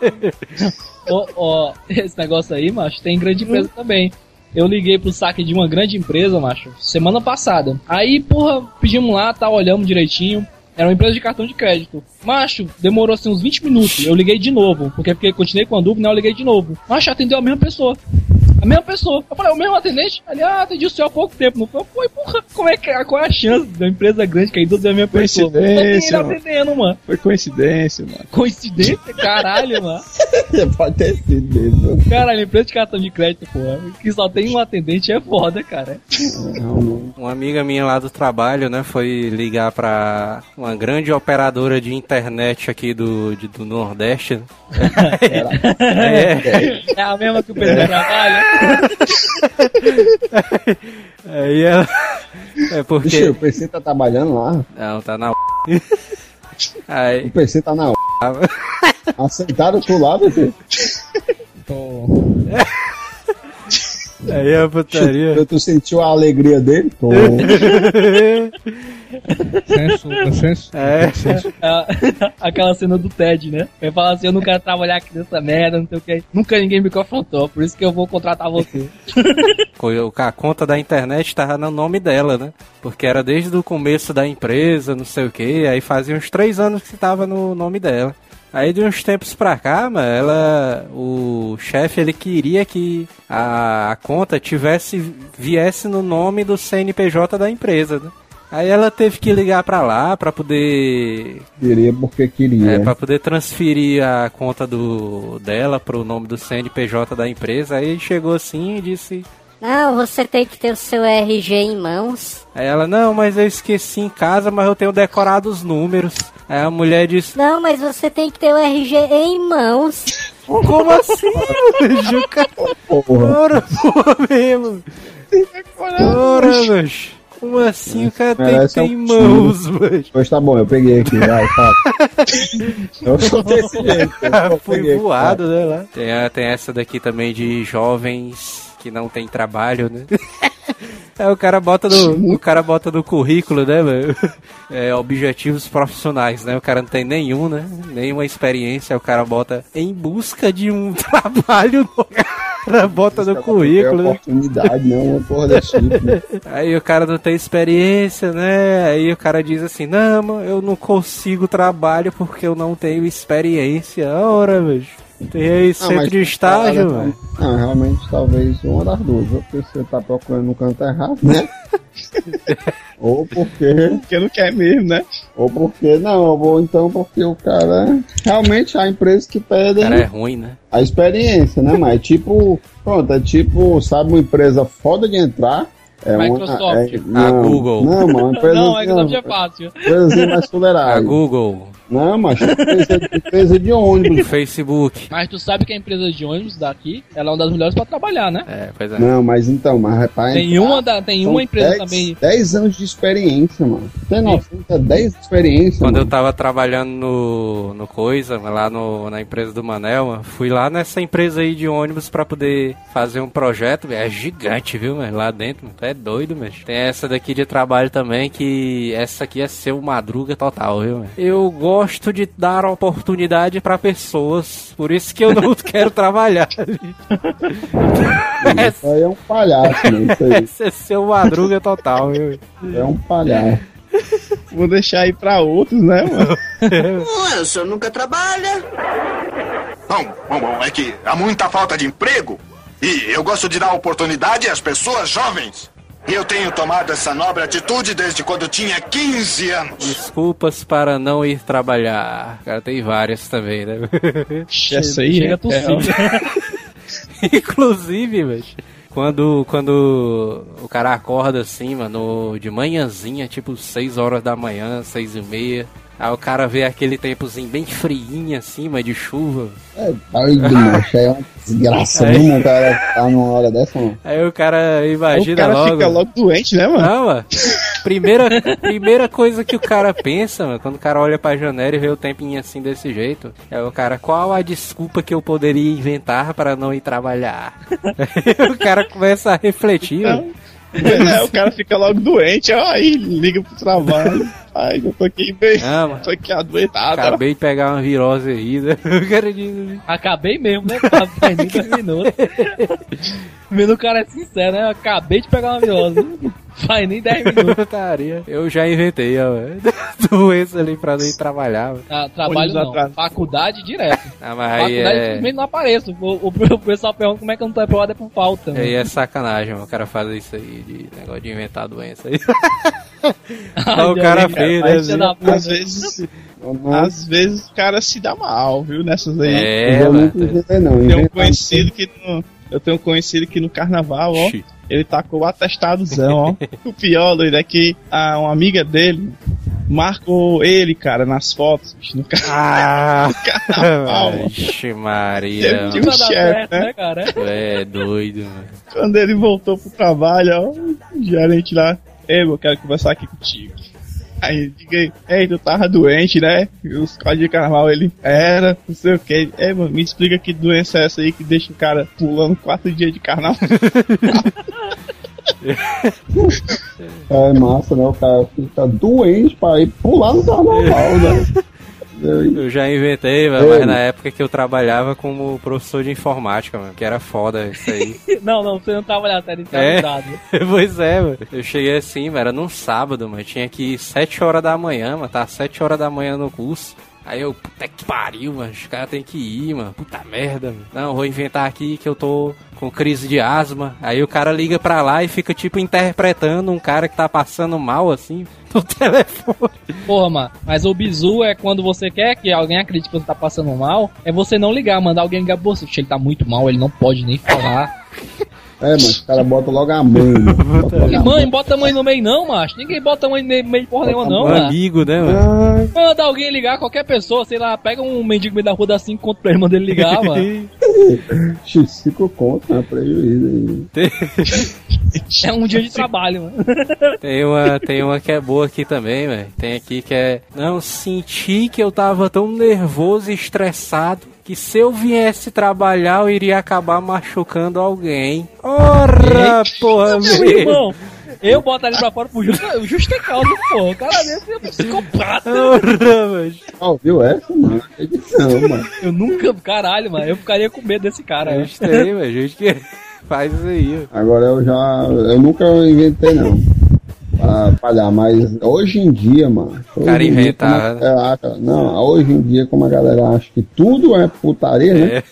[1.10, 4.12] Ó, ó, esse negócio aí, macho, tem grande empresa também.
[4.54, 7.80] Eu liguei pro saque de uma grande empresa, macho, semana passada.
[7.88, 10.46] Aí, porra, pedimos lá, tá, olhamos direitinho.
[10.78, 12.04] Era uma empresa de cartão de crédito.
[12.24, 14.06] Macho, demorou assim uns 20 minutos.
[14.06, 16.10] Eu liguei de novo, porque, porque continuei com a dúvida, né?
[16.14, 16.78] Eu liguei de novo.
[16.88, 17.96] Macho, atendeu a mesma pessoa.
[18.62, 19.24] A mesma pessoa.
[19.30, 20.22] Eu falei, "É o mesmo atendente?
[20.28, 21.58] Ali, ah, atendi o senhor há pouco tempo.
[21.58, 21.84] Não foi?
[21.94, 24.94] Foi, porra, como é que, qual é a chance da empresa grande cair duas vezes
[24.96, 25.52] a mesma pessoa?
[25.52, 26.32] Coincidência, mano.
[26.32, 26.98] atendendo, mano.
[27.06, 28.26] Foi coincidência, mano.
[28.30, 28.98] Coincidência?
[29.18, 30.04] Caralho, mano.
[30.78, 32.10] Pode ter sido mesmo.
[32.10, 36.00] Caralho, empresa de cartão de crédito, porra, que só tem um atendente é foda, cara.
[37.18, 42.70] Uma amiga minha lá do trabalho, né, foi ligar pra uma grande operadora de internet
[42.72, 44.36] aqui do, de- do Nordeste.
[44.36, 44.44] né?
[45.80, 46.82] é.
[46.96, 48.44] É a mesma que o Pedro trabalha.
[51.28, 51.88] Aí ela.
[52.72, 53.10] É porque.
[53.10, 54.66] Vixe, o PC tá trabalhando lá.
[54.78, 55.32] Não, tá na.
[56.88, 57.26] Aí.
[57.28, 57.94] O PC tá na.
[59.18, 60.54] Aceitaram tu lá, PC?
[64.30, 65.36] Aí a putaria.
[65.36, 66.92] Tu, tu sentiu a alegria dele?
[67.00, 67.10] Tô.
[69.66, 70.80] Censura, censura.
[70.80, 71.12] É.
[71.62, 73.68] É, Aquela cena do Ted, né?
[73.82, 76.24] Ele fala assim: Eu não quero trabalhar aqui nessa merda, não sei o que.
[76.32, 78.88] Nunca ninguém me confrontou, por isso que eu vou contratar você.
[80.16, 82.54] A conta da internet tava no nome dela, né?
[82.82, 85.66] Porque era desde o começo da empresa, não sei o que.
[85.66, 88.16] Aí fazia uns três anos que tava no nome dela.
[88.54, 90.88] Aí de uns tempos pra cá, mano, ela.
[90.94, 95.14] O chefe ele queria que a, a conta tivesse.
[95.38, 98.12] viesse no nome do CNPJ da empresa, né?
[98.52, 102.72] Aí ela teve que ligar pra lá pra poder Queria porque queria.
[102.72, 107.78] é, pra poder transferir a conta do dela pro nome do CNPJ da empresa.
[107.78, 109.24] Aí chegou assim e disse:
[109.62, 112.48] Não, você tem que ter o seu RG em mãos.
[112.56, 116.16] Aí ela, não, mas eu esqueci em casa, mas eu tenho decorado os números.
[116.50, 120.04] Aí a mulher disse, Não, mas você tem que ter o RG em mãos.
[120.48, 121.32] como assim,
[121.80, 122.28] bicho?
[122.28, 122.50] Cara,
[122.90, 124.84] Ora, porra mesmo.
[125.78, 127.22] Ora, bicho.
[127.40, 130.10] Como assim o cara tem que Merece ter em mãos, bicho?
[130.12, 131.74] Pois tá bom, eu peguei aqui, vai, fala.
[133.02, 134.14] Eu sou desse jeito.
[134.66, 135.86] peguei aqui, voado, né, lá.
[135.94, 140.06] Tem, tem essa daqui também de jovens que não tem trabalho, né?
[141.20, 144.16] É, o cara bota no, o cara bota no currículo, né, velho?
[144.72, 146.56] É, objetivos profissionais, né?
[146.56, 147.66] O cara não tem nenhum, né?
[147.88, 152.06] Nenhuma experiência, o cara bota em busca de um trabalho, o
[152.66, 154.10] cara bota no currículo, É né?
[154.12, 156.06] oportunidade, não, uma porra desse tipo.
[156.06, 156.24] né?
[156.46, 158.86] Aí o cara não tem experiência, né?
[158.86, 163.06] Aí o cara diz assim, não, mano, eu não consigo trabalho porque eu não tenho
[163.06, 164.08] experiência.
[164.10, 164.96] Ora, bicho.
[165.30, 167.16] Tem aí Ah, centro de estágio, Não, velho.
[167.40, 169.32] Não, realmente, talvez uma das duas.
[169.32, 171.48] Ou porque você tá procurando no canto errado, né?
[173.00, 173.74] ou porque.
[174.00, 175.04] Porque não quer mesmo, né?
[175.36, 175.98] Ou porque.
[175.98, 178.00] Não, ou então porque o cara.
[178.24, 180.58] Realmente há empresas que O pedem cara é ruim, né?
[180.72, 181.78] a experiência, né?
[181.78, 182.60] Mas tipo.
[182.84, 185.68] Pronto, é tipo, sabe, uma empresa foda de entrar.
[186.04, 186.62] É Microsoft.
[187.06, 187.86] Uma, é, A não, Google.
[187.86, 188.56] Não, mano, empresa.
[188.56, 189.68] Não, Microsoft é fácil.
[189.68, 191.00] Empresa mais A.
[191.00, 194.28] Google, Não, mas empresa, empresa de ônibus.
[194.32, 195.08] Facebook.
[195.12, 197.86] Mas tu sabe que a empresa de ônibus daqui, ela é uma das melhores pra
[197.86, 198.44] trabalhar, né?
[198.48, 198.98] É, pois é.
[199.00, 200.34] Não, mas então, mas rapaz.
[200.34, 202.18] Tem uma, da, tem uma empresa 10, também.
[202.20, 203.92] 10 anos de experiência, mano.
[204.08, 206.10] Tem noção que é 10 de experiência, Quando eu mano.
[206.10, 211.02] tava trabalhando no, no Coisa, lá no, na empresa do Manel, mano, fui lá nessa
[211.02, 213.92] empresa aí de ônibus pra poder fazer um projeto.
[213.92, 215.18] É gigante, viu, mano?
[215.18, 215.76] Lá dentro, mano.
[215.78, 216.52] Tu é doido, mano.
[216.66, 221.10] Tem essa daqui de trabalho também, que essa aqui é seu madruga total, viu, mano?
[221.18, 221.81] Eu gosto
[222.14, 226.48] de dar oportunidade pra pessoas, por isso que eu não quero trabalhar.
[228.68, 230.12] Isso aí é um palhaço, mano.
[230.14, 232.40] Isso aí Esse é seu madruga total, viu?
[232.74, 233.60] é um palhaço.
[234.52, 236.38] Vou deixar aí pra outros, né, mano?
[237.34, 238.64] Ué, o senhor nunca trabalha.
[239.88, 242.40] Bom, bom, bom, é que há muita falta de emprego.
[242.82, 245.70] E eu gosto de dar oportunidade às pessoas jovens.
[246.08, 249.78] Eu tenho tomado essa nobre atitude desde quando tinha 15 anos.
[249.86, 252.42] Desculpas para não ir trabalhar.
[252.44, 253.78] Cara, tem várias também, né?
[254.72, 255.76] Essa aí Chega é, tossir.
[257.32, 258.44] Inclusive,
[258.90, 265.16] quando, quando o cara acorda assim, mano, de manhãzinha, tipo 6 horas da manhã, 6
[265.16, 265.68] e meia.
[266.02, 269.50] Aí o cara vê aquele tempozinho bem friinho assim, mas de chuva.
[269.78, 270.98] É doido, macho.
[270.98, 273.98] É uma desgraça, Aí- mesmo, o cara tá numa hora dessa, mano.
[274.04, 275.72] Aí o cara imagina o cara logo.
[275.74, 276.82] fica logo doente, né, mano?
[276.82, 277.26] Não, mano.
[277.84, 278.30] Primeira,
[278.60, 281.90] primeira coisa que o cara pensa, mano, quando o cara olha pra janela e vê
[281.90, 286.34] o tempinho assim desse jeito, é o cara, qual a desculpa que eu poderia inventar
[286.34, 287.60] para não ir trabalhar?
[287.72, 290.32] Aí o cara começa a refletir, mano.
[290.74, 294.28] É, o cara fica logo doente, aí liga pro trabalho.
[294.54, 295.58] Ai, eu tô aqui bem.
[295.64, 297.02] Ah, tô aqui adoentado.
[297.02, 298.78] Acabei de pegar uma virose aí, né?
[298.84, 300.80] O cara diz, Acabei mesmo, né?
[301.20, 302.14] Faz nem dois minutos.
[303.52, 304.70] O cara é sincero, né?
[304.70, 306.08] Acabei de pegar uma virose.
[306.56, 307.68] Faz nem 10 minutos.
[308.28, 309.62] Eu já inventei, velho.
[310.10, 311.76] doença ali pra não ir trabalhar.
[311.90, 312.70] Ah, trabalho não.
[312.70, 312.94] atrás.
[312.94, 314.02] Faculdade direto.
[314.22, 315.06] Ah, mas aí Faculdade é...
[315.06, 315.98] simplesmente não apareço.
[316.00, 318.52] O, o, o pessoal pergunta como é que eu não tô aprovado é por falta.
[318.52, 318.78] Aí mano.
[318.78, 319.66] é sacanagem, mano.
[319.66, 322.20] O cara fazer isso aí, de negócio de inventar doença aí.
[323.56, 325.16] Ai, o cara fez, mas né?
[325.24, 326.08] Às vezes,
[326.72, 328.84] às vezes o cara se dá mal, viu?
[328.84, 329.34] Nessas aí.
[329.34, 330.88] É, eu nunca inventei, não.
[330.88, 334.30] Tem um conhecido que no, eu tenho um conhecido que no carnaval, ó.
[334.72, 336.36] Ele tacou o atestadozão, ó.
[336.64, 339.12] o pior, doido, é que a, uma amiga dele
[339.70, 343.10] marcou ele, cara, nas fotos, bicho, no Ah,
[343.48, 344.12] carnaval.
[344.12, 344.30] mano.
[344.30, 345.70] Vixe Maria.
[345.72, 346.60] Teve um chefe, né?
[346.66, 347.06] né, cara?
[347.18, 348.46] É doido, mano.
[348.72, 353.54] Quando ele voltou pro trabalho, ó, o gerente lá, ei, eu quero conversar aqui contigo.
[354.22, 356.48] Aí, diga aí, ei, tu tava doente, né?
[356.64, 359.30] E os códigos de carnaval, ele era, não sei o que.
[359.38, 362.72] Ei, mano, me explica que doença é essa aí que deixa o cara pulando quatro
[362.72, 363.38] dias de carnaval.
[367.10, 367.86] É massa, né?
[367.86, 371.44] O cara fica doente pra ir pular no carnaval, né?
[372.04, 376.74] Eu já inventei, mano, mas na época que eu trabalhava como professor de informática, mano,
[376.74, 378.00] que era foda isso aí.
[378.22, 379.78] Não, não, você não trabalhava, tá É?
[379.78, 380.06] entrado.
[380.50, 381.18] pois é, mano.
[381.32, 383.24] Eu cheguei assim, mano, era num sábado, mano.
[383.24, 385.10] Tinha que ir 7 horas da manhã, mano.
[385.10, 386.76] Tá 7 horas da manhã no curso.
[387.12, 388.52] Aí eu, puta que pariu, mano.
[388.52, 389.74] Os caras tem que ir, mano.
[389.74, 390.66] Puta merda, mano.
[390.74, 393.76] Não, vou inventar aqui que eu tô com crise de asma.
[393.82, 397.60] Aí o cara liga pra lá e fica, tipo, interpretando um cara que tá passando
[397.60, 399.52] mal, assim, no telefone.
[399.86, 403.14] Porra, mano, mas o bizu é quando você quer que alguém acredite que você tá
[403.14, 405.66] passando mal, é você não ligar, mandar alguém ligar você.
[405.66, 407.88] Ele tá muito mal, ele não pode nem falar.
[408.62, 410.14] É, mas o cara bota logo a mãe.
[410.62, 412.56] Bota logo a mãe, bota a mãe no meio não, macho.
[412.58, 414.46] Ninguém bota a mãe no meio porra nenhuma não, Um mano.
[414.46, 415.72] amigo, né, mano?
[415.76, 418.68] Ah, Manda alguém ligar, qualquer pessoa, sei lá, pega um mendigo no meio da rua,
[418.68, 420.50] dá 5 conto pra ele, manda ele ligar, mano.
[421.46, 422.64] X5 conto, né?
[422.70, 423.82] Prejuízo aí.
[425.26, 426.46] É um dia de trabalho, mano.
[427.00, 429.28] Tem uma, tem uma que é boa aqui também, velho.
[429.38, 430.22] Tem aqui que é.
[430.36, 436.10] Não, senti que eu tava tão nervoso e estressado que se eu viesse trabalhar eu
[436.10, 438.28] iria acabar machucando alguém.
[438.42, 440.74] Ora, porra, Meu irmão,
[441.22, 443.72] eu boto ali pra fora pro justo, o justo é causa, pô.
[443.72, 445.32] O cara desse é um psicopata.
[446.60, 447.62] Ah, viu essa, mano?
[447.78, 448.68] Edição, mano.
[448.82, 451.36] Eu nunca, caralho, mano, eu ficaria com medo desse cara.
[451.44, 452.22] Gente tem, velho.
[452.22, 452.56] Gente que
[453.08, 454.00] faz isso aí, ó.
[454.00, 454.86] Agora eu já.
[454.88, 456.40] Eu nunca inventei, não.
[457.32, 459.54] Pra palhar, mas hoje em dia, mano.
[459.86, 464.08] Cara inventar, como acha- Não, hoje em dia, como a galera acha que tudo é
[464.08, 464.98] putaria, né?
[464.98, 465.04] É.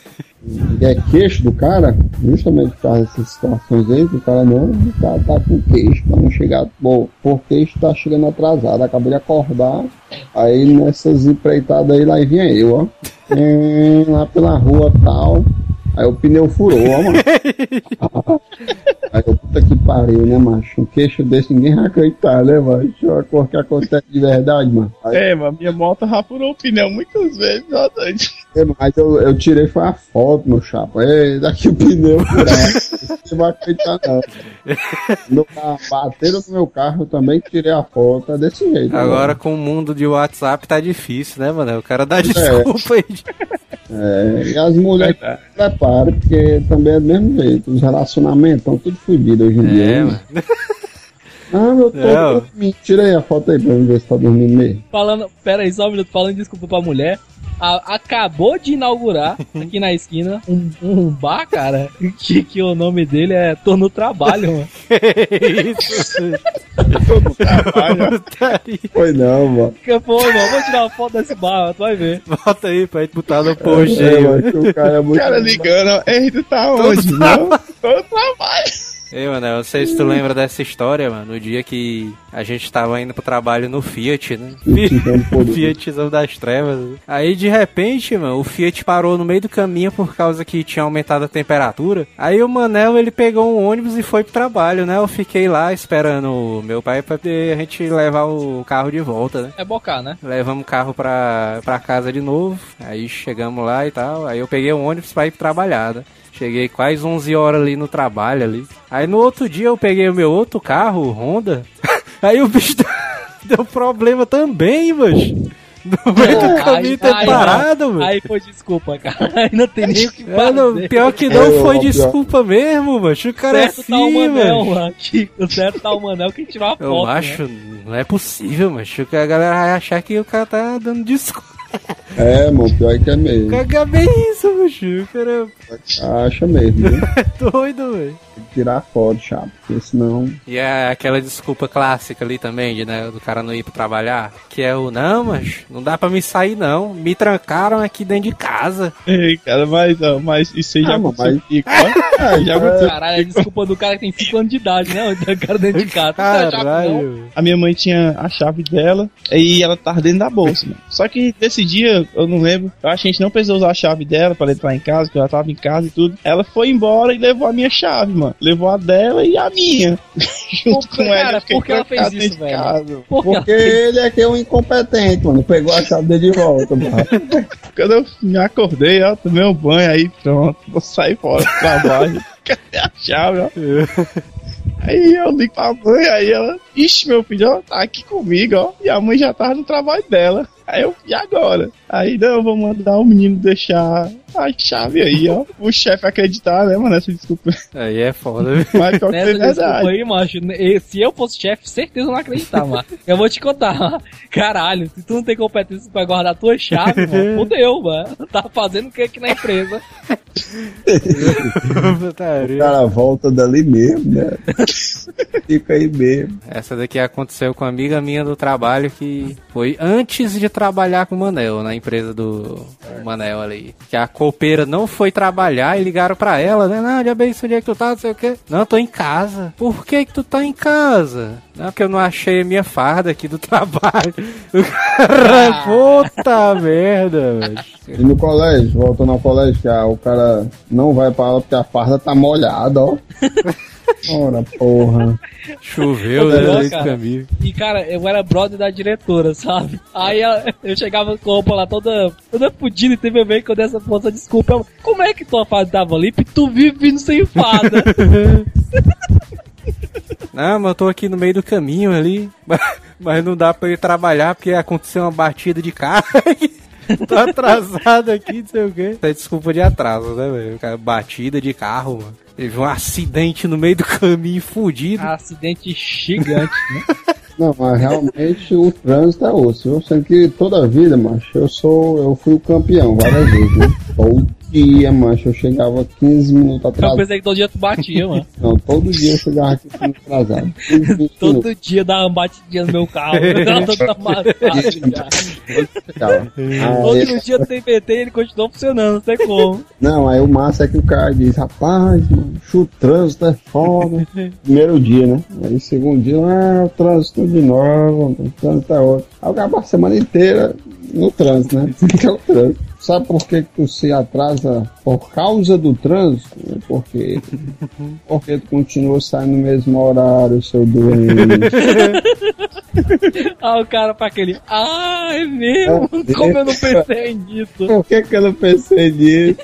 [0.81, 4.93] E é queixo do cara, justamente por causa dessas situações aí, o cara não, o
[5.01, 9.15] cara tá com queixo, pra não chegar, bom, por queixo tá chegando atrasado, acabou de
[9.17, 9.83] acordar,
[10.33, 15.43] aí nessas empreitadas aí, lá vinha eu, ó, lá pela rua tal,
[15.97, 18.39] aí o pneu furou, ó, mano.
[19.11, 20.81] Aí eu, puta que pariu, né, macho?
[20.81, 22.93] Um queixo desse ninguém vai acreditar, né, macho?
[23.03, 24.93] Uma coisa que acontece de verdade, mano.
[25.03, 28.19] Aí, É, mano, minha moto rapurou o pneu muitas vezes, ó, doido.
[28.55, 31.03] é, mas eu, eu tirei foi a foto, meu chapa.
[31.03, 32.49] É, daqui o pneu furado.
[33.25, 35.43] Você vai acreditar, não.
[35.45, 38.31] Carro, bateram no meu carro, eu também tirei a foto.
[38.33, 38.95] É desse jeito.
[38.95, 41.77] Agora com o mundo de WhatsApp tá difícil, né, mano?
[41.79, 43.03] O cara dá desculpa aí.
[43.91, 47.71] É, e as mulheres se preparam, porque também é do mesmo jeito.
[47.71, 49.83] Os relacionamentos estão tudo fodidos hoje em dia.
[49.83, 50.03] É, né?
[50.03, 50.19] mano.
[51.53, 52.33] Ah, meu tô Não.
[52.41, 52.75] dormindo.
[52.83, 54.83] Tira aí a foto aí pra mim ver se tá dormindo mesmo.
[54.91, 57.19] Falando, pera aí, só um minuto, falando desculpa pra mulher.
[57.61, 63.05] a- acabou de inaugurar aqui na esquina um, um bar, cara, que, que o nome
[63.05, 64.67] dele é Tô no Trabalho, mano.
[65.77, 66.21] Isso.
[67.05, 68.23] Tô no trabalho.
[68.93, 69.75] Foi não, mano.
[69.83, 72.21] Que pô, mano, vou tirar uma foto desse bar, tu vai ver.
[72.27, 74.51] Bota aí pra gente botar no post É, aí, mano, mano.
[74.51, 75.19] que o cara é O muito.
[75.19, 77.11] cara ligando, tu tá onde?
[77.11, 77.49] Não,
[77.81, 78.88] tô no trabalho.
[79.11, 81.33] Ei, mano, eu não sei se tu lembra dessa história, mano.
[81.33, 84.53] No dia que A gente tava indo pro trabalho no Fiat, né?
[85.53, 86.97] Fiatzão das trevas.
[87.07, 90.83] Aí de repente, mano, o Fiat parou no meio do caminho por causa que tinha
[90.83, 92.07] aumentado a temperatura.
[92.17, 94.97] Aí o Manel, ele pegou um ônibus e foi pro trabalho, né?
[94.97, 98.99] Eu fiquei lá esperando o meu pai pra poder a gente levar o carro de
[98.99, 99.53] volta, né?
[99.57, 100.17] É bocar, né?
[100.21, 102.59] Levamos o carro pra, pra casa de novo.
[102.79, 104.27] Aí chegamos lá e tal.
[104.27, 106.03] Aí eu peguei o ônibus pra ir trabalhar, né?
[106.39, 108.65] Cheguei quase 11 horas ali no trabalho ali.
[108.89, 111.63] Aí no outro dia eu peguei o meu outro carro, o Honda.
[112.21, 112.75] Aí o bicho
[113.43, 115.31] deu problema também, mas
[115.85, 118.03] no meio do caminho ter parado, mano.
[118.03, 119.31] Aí foi desculpa, cara.
[119.35, 120.51] Aí não tem nem o que É, fazer.
[120.51, 123.15] não, pior que não É, foi ó, desculpa mesmo, mano.
[123.25, 124.75] O cara é certo tá o assim, Manel, mano.
[124.75, 124.95] mano.
[125.37, 126.83] O certo tá o Manel que tirou a foto.
[126.83, 127.11] Eu né?
[127.13, 127.49] acho,
[127.85, 131.58] não é possível, mas que a galera vai achar que o cara tá dando desculpa.
[132.17, 133.49] É, mano, pior que é mesmo.
[133.49, 135.03] Caga bem isso, macho.
[135.03, 135.47] O cara
[136.25, 136.99] Acha mesmo, né?
[137.17, 138.19] é doido, velho.
[138.35, 140.31] Tem que tirar foto, chato, porque senão.
[140.47, 144.33] E é aquela desculpa clássica ali também, de, né, do cara não ir pro trabalhar,
[144.49, 148.29] que é o, não, mas não dá pra me sair não, me trancaram aqui dentro
[148.29, 148.93] de casa.
[149.05, 152.19] Ei, cara, mas, ó, mas isso aí já Ah, mano, aconteceu mas-.
[152.19, 152.87] Ah, já aconteceu.
[152.87, 155.11] Caralho, é desculpa do cara que tem 5 anos de idade, né?
[155.11, 156.15] O cara dentro de casa.
[156.17, 156.51] Não não.
[156.51, 157.29] Caralho.
[157.35, 160.79] A minha mãe tinha a chave dela e ela tava dentro da bolsa, mano.
[160.89, 161.63] Só que nesse
[162.15, 164.51] eu não lembro, eu acho que a gente não precisou usar a chave dela pra
[164.51, 166.17] entrar em casa, porque ela tava em casa e tudo.
[166.23, 168.35] Ela foi embora e levou a minha chave, mano.
[168.41, 169.97] Levou a dela e a minha.
[170.63, 171.23] Junto Pô, com ela.
[171.23, 172.57] cara, eu fiquei por que ela fez isso, velho?
[172.57, 173.03] casa.
[173.07, 175.43] Por que Porque ela ele é que é um incompetente, mano.
[175.43, 176.95] Pegou a chave dele de volta, mano.
[177.75, 182.23] Quando eu me acordei, ó, tomei um banho aí, pronto, vou sair fora do trabalho.
[182.43, 183.49] Cadê a chave, ó?
[184.81, 188.71] Aí eu ligo pra mãe, aí ela, ixi, meu filho, ó, tá aqui comigo, ó.
[188.81, 190.47] E a mãe já tava no trabalho dela.
[190.71, 191.71] Aí eu, e agora?
[191.89, 195.45] Aí não, vou mandar o menino deixar a chave aí, ó.
[195.59, 197.51] O chefe acreditar, né, mano, essa desculpa.
[197.73, 198.65] Aí é foda, viu?
[198.79, 199.87] Mas pior que Nessa é desculpa verdade.
[199.89, 202.85] aí, macho, e- se eu fosse chefe, certeza eu não acreditava, mano.
[203.07, 204.01] Eu vou te contar,
[204.31, 208.15] caralho, se tu não tem competência pra guardar tua chave, mano, fudeu, mano.
[208.31, 209.81] Tá fazendo o que aqui na empresa?
[212.53, 214.31] O cara volta dali mesmo, né?
[215.47, 216.39] Fica aí mesmo.
[216.47, 221.15] Essa daqui aconteceu com uma amiga minha do trabalho que foi antes de trabalhar com
[221.15, 222.65] o Manel, na empresa do
[223.03, 223.75] Manel ali.
[223.89, 226.81] Que a copeira não foi trabalhar e ligaram pra ela, né?
[226.81, 228.35] Não, já bem, onde é que tu tá, não sei o quê.
[228.49, 229.53] Não, eu tô em casa.
[229.55, 231.41] Por que que tu tá em casa?
[231.55, 234.13] Não, porque eu não achei a minha farda aqui do trabalho.
[234.53, 237.59] O cara, puta merda, velho.
[237.87, 239.57] E no colégio, voltando ao colégio,
[239.89, 242.97] o cara não vai pra aula porque a farda tá molhada, ó.
[244.11, 245.19] Ora, porra.
[245.61, 246.69] Choveu, né?
[246.69, 246.83] Cara.
[246.83, 247.27] caminho.
[247.41, 249.79] E, cara, eu era brother da diretora, sabe?
[249.93, 253.51] Aí ela- eu chegava com a roupa lá toda, toda fodida e teve vez que
[253.51, 254.53] eu dei essa força desculpa.
[254.53, 257.83] Ela, Como é que tua farda tava limpa e tu vive vindo sem farda?
[260.33, 262.29] Não, mas eu tô aqui no meio do caminho ali.
[262.45, 262.59] Mas,
[262.99, 266.03] mas não dá pra ir trabalhar porque aconteceu uma batida de carro.
[267.07, 268.97] tô atrasado aqui, não sei o quê.
[269.01, 270.29] É desculpa de atraso, né,
[270.59, 270.77] velho?
[270.77, 272.17] Batida de carro, mano.
[272.39, 275.03] Teve um acidente no meio do caminho fudido.
[275.03, 277.15] Acidente gigante, né?
[277.37, 279.67] Não, mas realmente o trânsito é osso.
[279.67, 281.97] Eu sei que toda a vida, macho, eu sou.
[281.97, 283.67] Eu fui o campeão várias vezes, né?
[283.93, 286.97] Todo dia, macho, eu chegava 15 minutos Eu atrasado.
[286.97, 288.25] pensei que todo dia tu batia, mano.
[288.41, 290.53] Não, todo dia eu chegava aqui 15 atrasado.
[290.67, 291.17] 15, 20 minutos.
[291.19, 293.17] Todo dia dava uma batidinha no meu carro.
[295.49, 295.67] Eu.
[295.97, 296.31] Cara.
[296.37, 299.61] Aí- Outro dia tem PT e ele continuou funcionando, não sei como.
[299.79, 304.07] Não, aí o massa é que o cara diz, rapaz, mano, o trânsito é foda.
[304.43, 305.23] Primeiro dia, né?
[305.43, 309.05] Aí segundo dia, ah, o trânsito de novo, o trânsito é outro.
[309.21, 310.55] Aí o cara passa a semana inteira
[310.93, 311.73] no trânsito, né?
[311.99, 312.68] Que é o trânsito.
[312.79, 316.39] Sabe por que, tu se atrasa por causa do trânsito?
[316.49, 317.21] É Porque,
[318.07, 321.49] porque tu continua saindo no mesmo horário, seu doente.
[323.41, 324.37] Ah, o cara pra aquele.
[324.47, 325.89] Ah, é mesmo?
[326.07, 327.51] É, Como eu não pensei nisso?
[327.67, 329.39] Por que, que eu não pensei nisso?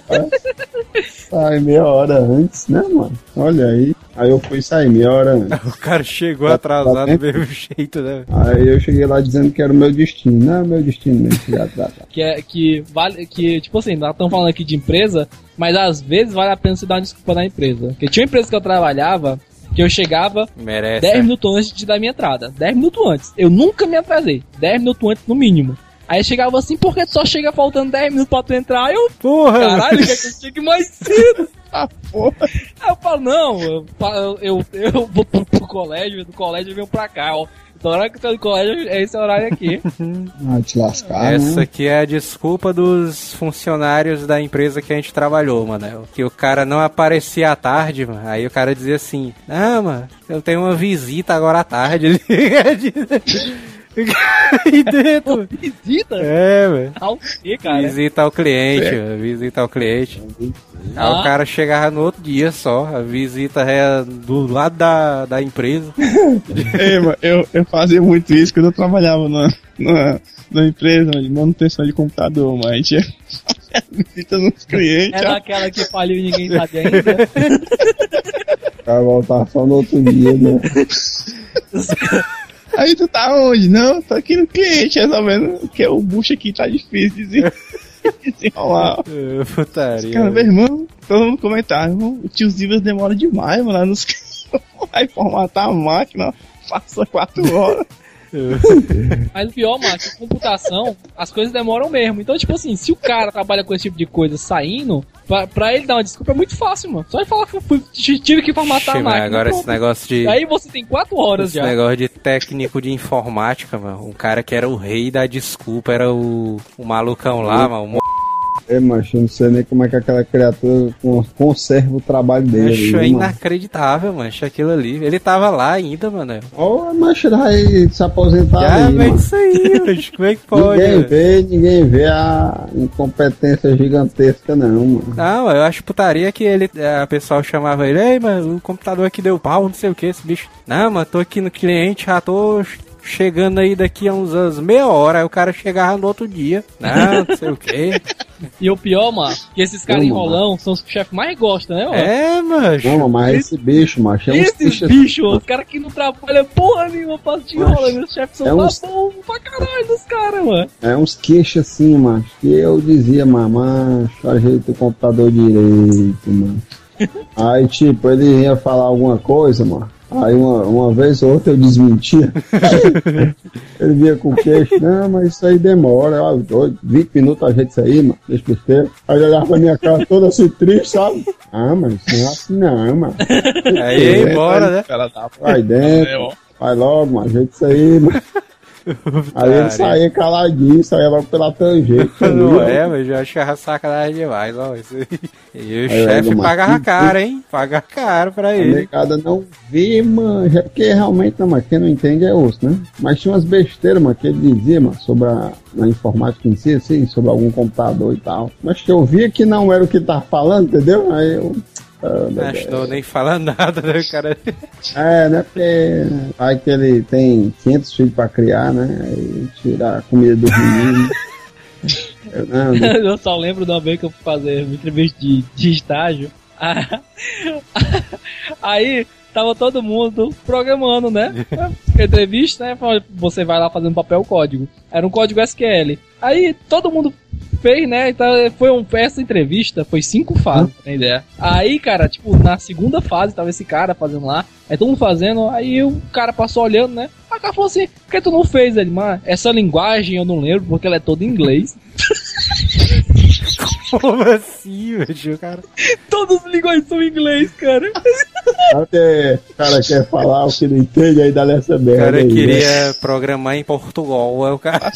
[1.29, 3.11] Sai meia hora antes, né, mano?
[3.35, 3.95] Olha aí.
[4.15, 5.59] Aí eu fui sair meia hora antes.
[5.65, 8.23] O cara chegou Tá- atrasado tá do mesmo jeito, né?
[8.29, 10.45] Aí eu cheguei lá dizendo que era o meu destino.
[10.45, 12.07] Não, é meu destino mesmo, chegar atrasado.
[12.09, 13.25] Que é que vale.
[13.25, 16.75] Que, tipo assim, nós estamos falando aqui de empresa, mas às vezes vale a pena
[16.75, 17.87] você dar uma desculpa na empresa.
[17.87, 19.39] Porque tinha uma empresa que eu trabalhava.
[19.75, 21.01] Que eu chegava Merece.
[21.01, 22.49] 10 minutos antes de dar minha entrada.
[22.57, 23.33] 10 minutos antes.
[23.37, 24.41] Eu nunca me atrasei.
[24.57, 25.77] 10 minutos antes no mínimo.
[26.07, 28.85] Aí chegava assim, porque tu só chega faltando 10 minutos pra tu entrar.
[28.85, 29.59] Aí eu, Porra!
[29.59, 31.49] caralho, quer que eu chegue mais cedo?
[31.77, 32.33] Ah, porra.
[32.79, 36.75] Aí eu falo, não, eu, eu, eu, eu vou pro, pro colégio, do colégio eu
[36.75, 37.45] venho pra cá, ó.
[37.89, 39.81] Horário que eu tô no colégio é esse horário aqui.
[40.47, 41.61] Ah, te lascar, Essa né?
[41.63, 46.03] aqui é a desculpa dos funcionários da empresa que a gente trabalhou, mano.
[46.13, 48.27] Que o cara não aparecia à tarde, mano.
[48.27, 52.19] Aí o cara dizia assim: Ah, mano, eu tenho uma visita agora à tarde.
[54.65, 55.47] Aí dentro.
[55.83, 56.15] Visita?
[56.17, 56.91] É, velho.
[57.57, 57.81] Cara?
[57.81, 59.15] Visita ao cliente, É.
[59.61, 60.21] ao cliente.
[60.39, 60.53] Aí
[60.95, 61.19] Ah.
[61.19, 62.85] o cara chegava no outro dia só.
[62.95, 65.93] A visita é do lado da, da empresa.
[66.79, 70.21] Ei, mano, eu, eu fazia muito isso quando eu trabalhava numa, numa,
[70.51, 75.21] numa empresa de manutenção de computador, mas a gente ia fazer visita nos clientes.
[75.21, 75.33] É ó.
[75.33, 77.15] daquela que faliu e ninguém sabe ainda.
[78.77, 80.59] O cara voltar só no outro dia, né?
[82.77, 83.69] Aí tu tá onde?
[83.69, 87.43] Não, tô aqui no cliente resolvendo que o bucho aqui tá difícil de
[88.21, 88.99] de desenrolar.
[88.99, 90.13] É, Putaria.
[90.13, 94.05] Cara, meu irmão, todo mundo comentava, irmão, o tio Zivas demora demais, mano, nos
[94.91, 96.33] vai formatar a máquina,
[96.69, 97.85] passa quatro horas.
[99.33, 102.21] Mas o pior, mano, que computação, as coisas demoram mesmo.
[102.21, 105.73] Então, tipo assim, se o cara trabalha com esse tipo de coisa saindo, pra, pra
[105.73, 107.05] ele dar uma desculpa é muito fácil, mano.
[107.09, 109.25] Só ele falar que eu fui, t- tive que formatar a máquina.
[109.25, 111.65] agora esse negócio de- Aí você tem quatro horas Esse já.
[111.65, 114.07] negócio de técnico de informática, mano.
[114.07, 117.83] Um cara que era o rei da desculpa era o, o malucão lá, mano.
[117.83, 117.99] O mo-
[118.67, 122.45] É, macho, eu não sei nem como é que aquela criatura con- conserva o trabalho
[122.47, 122.73] dele.
[122.73, 123.07] Acho viu, é mano?
[123.17, 124.31] inacreditável, mano.
[124.41, 125.03] Aquilo ali.
[125.03, 126.39] Ele tava lá ainda, mano.
[126.57, 127.55] Ó, macho, ele vai
[127.91, 129.19] se aposentar Já ali, vem mano.
[129.19, 130.81] isso aí, mas como é que pode?
[130.81, 131.07] Ninguém velho?
[131.07, 135.13] vê, ninguém vê a incompetência gigantesca, não, mano.
[135.15, 136.69] Não, eu acho putaria que ele,
[137.01, 140.07] a pessoal chamava ele, ei, mano, o computador aqui deu pau, não sei o que,
[140.07, 140.49] esse bicho.
[140.65, 142.63] Não, mano, tô aqui no cliente, já tô
[143.05, 146.63] chegando aí daqui a uns anos, meia hora, aí o cara chegava no outro dia.
[146.79, 146.89] Não,
[147.29, 148.01] não sei o que.
[148.59, 151.73] E o pior, mano, que esses caras enrolão são os que o chefe mais gosta,
[151.73, 151.95] né, mano?
[151.95, 152.77] É, mano.
[152.83, 156.43] Não, mas esse bicho, macho, é uns Esses bichos- bichos, os caras que não trabalham
[156.45, 160.43] porra nenhuma pra te enrolando, os chefes são é uns- bom pra caralho dos caras,
[160.45, 160.69] mano.
[160.81, 166.61] É uns queixos assim, macho, que eu dizia, mano, macho, ajeita o computador direito, mano.
[167.35, 169.89] Aí, tipo, ele ia falar alguma coisa, mano.
[170.23, 172.31] Aí uma, uma vez ou outra eu desmentia.
[173.79, 178.01] ele vinha com queixo, não, mas isso aí demora, doido, 20 minutos ajeita isso aí,
[178.01, 178.87] mano, deixa besteira.
[179.07, 181.25] Aí ele olhava pra minha cara toda assim triste, sabe?
[181.51, 183.15] Ah, mas não é assim não, mano.
[183.83, 184.83] Aí ia embora, né?
[184.87, 188.21] Ela tá Vai dentro, vai logo, mano, ajeita isso aí, mano.
[189.33, 192.11] Aí ele saía caladinho, saía logo pela tangente.
[192.21, 194.75] Não ali, é, mas eu achava sacanagem demais, ó.
[194.75, 195.07] Isso aí.
[195.55, 197.43] E o chefe pagava caro, hein?
[197.49, 198.75] Pagava caro pra A ele.
[198.75, 200.45] negada não vê, mano.
[200.57, 202.77] É porque realmente, não, mas quem não entende é osso, né?
[202.99, 206.73] Mas tinha umas besteiras, mano, que ele dizia, mano, sobre a, a informática em si,
[206.75, 208.51] assim, sobre algum computador e tal.
[208.61, 211.11] Mas que eu via que não era o que ele tava falando, entendeu?
[211.13, 211.55] Aí eu.
[212.01, 214.37] Meu Não estou nem falando nada, né, cara?
[214.95, 215.43] É, né?
[215.43, 216.05] Porque
[216.37, 219.01] aí que ele tem 500 filhos pra criar, né?
[219.03, 221.09] Aí tirar a comida do menino.
[222.31, 225.43] Eu, não, Eu só lembro de uma vez que eu fui fazer uma entrevista de,
[225.55, 226.31] de estágio.
[228.61, 231.45] Aí tava todo mundo programando, né?
[231.99, 232.77] Entrevista, né?
[233.11, 234.67] Você vai lá fazendo papel código.
[234.91, 235.97] Era um código SQL.
[236.21, 237.13] Aí todo mundo
[237.65, 238.09] fez, né?
[238.09, 238.27] Então
[238.59, 241.23] foi um, essa entrevista, foi cinco fases, pra ter ideia.
[241.39, 244.45] Aí, cara, tipo, na segunda fase tava esse cara fazendo lá.
[244.69, 247.09] Aí todo mundo fazendo, aí o cara passou olhando, né?
[247.31, 249.19] Aí o cara falou assim, por que tu não fez ele, mano?
[249.25, 251.75] Essa linguagem eu não lembro, porque ela é toda em inglês.
[253.89, 255.63] Como assim, velho, cara?
[256.09, 257.91] Todas as linguagens são em inglês, cara.
[258.73, 262.03] Até o cara quer falar o que não entende, aí dá nessa O merda.
[262.05, 262.33] cara aí, né?
[262.33, 264.91] queria programar em Portugal, é o cara.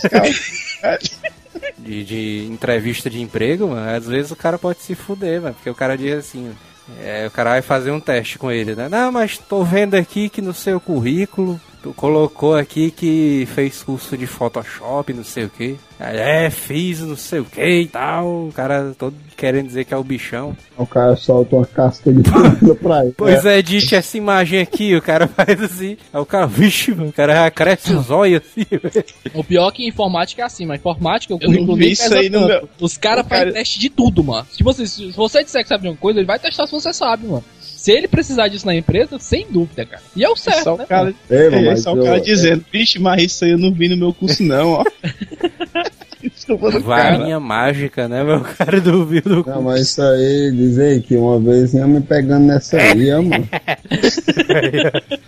[1.84, 5.70] De, de entrevista de emprego, mano, às vezes o cara pode se fuder, mano, porque
[5.70, 6.52] o cara diz assim,
[7.02, 8.90] é, o cara vai fazer um teste com ele, né?
[8.90, 14.18] Não, mas tô vendo aqui que no seu currículo tu colocou aqui que fez curso
[14.18, 15.78] de Photoshop, não sei o que.
[16.02, 18.48] É, fiz não sei o que e tal.
[18.48, 20.56] O cara todo querendo dizer que é o bichão.
[20.78, 23.14] O cara solta uma casca de coisa pra ele.
[23.18, 25.98] Pois é, Dite, essa imagem aqui, o cara faz assim.
[26.14, 28.66] Aí o cara, vixe, mano, o cara já cresce os olhos assim.
[29.34, 31.92] O pior é que informática é assim, mas informática, o Eu não currículo vi nem
[31.94, 32.48] isso aí no tanto.
[32.48, 34.48] meu- Os caras cara- fazem teste de tudo, mano.
[34.52, 36.94] Se você, se você disser que sabe de uma coisa, ele vai testar se você
[36.94, 37.44] sabe, mano.
[37.80, 40.02] Se ele precisar disso na empresa, sem dúvida, cara.
[40.14, 40.84] E é o certo, só né?
[40.84, 43.58] o cara, mano, é, mas só o eu- cara dizendo, vixe, mas isso aí eu
[43.58, 44.84] não vi no meu curso não, ó.
[46.50, 47.18] Desculpa do cara.
[47.18, 49.44] Varinha mágica, né, meu cara duvido.
[49.46, 53.48] Não, mas isso aí, dizer que uma vez ia me pegando nessa aí, ó, mano.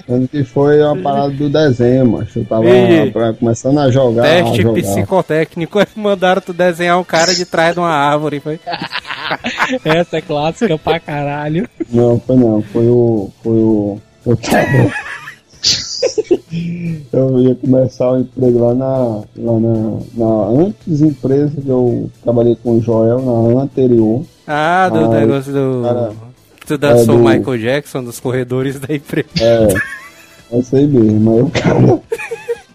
[0.07, 2.27] Tanto que foi uma parada do desenho, mano.
[2.35, 3.11] Eu tava Ei.
[3.11, 4.23] pra- começando a jogar.
[4.23, 4.81] Teste a jogar.
[4.81, 8.39] psicotécnico, aí mandaram tu desenhar um cara de trás de uma árvore.
[8.39, 8.59] Foi.
[9.85, 11.69] Essa é clássica pra caralho.
[11.89, 12.61] Não, foi não.
[12.63, 13.29] Foi o.
[13.43, 14.01] Foi o.
[14.25, 14.91] Eu tava.
[17.13, 22.55] Eu ia começar o emprego lá na, lá na, na antes empresa que eu trabalhei
[22.61, 24.23] com o Joel, na anterior.
[24.47, 25.81] Ah, do Aí, negócio do.
[25.83, 26.11] cara,
[26.65, 29.27] Tu dançou é, o do- Michael Jackson dos corredores da empresa.
[29.39, 29.67] É,
[30.59, 31.33] isso aí mesmo.
[31.33, 32.01] Aí o cara.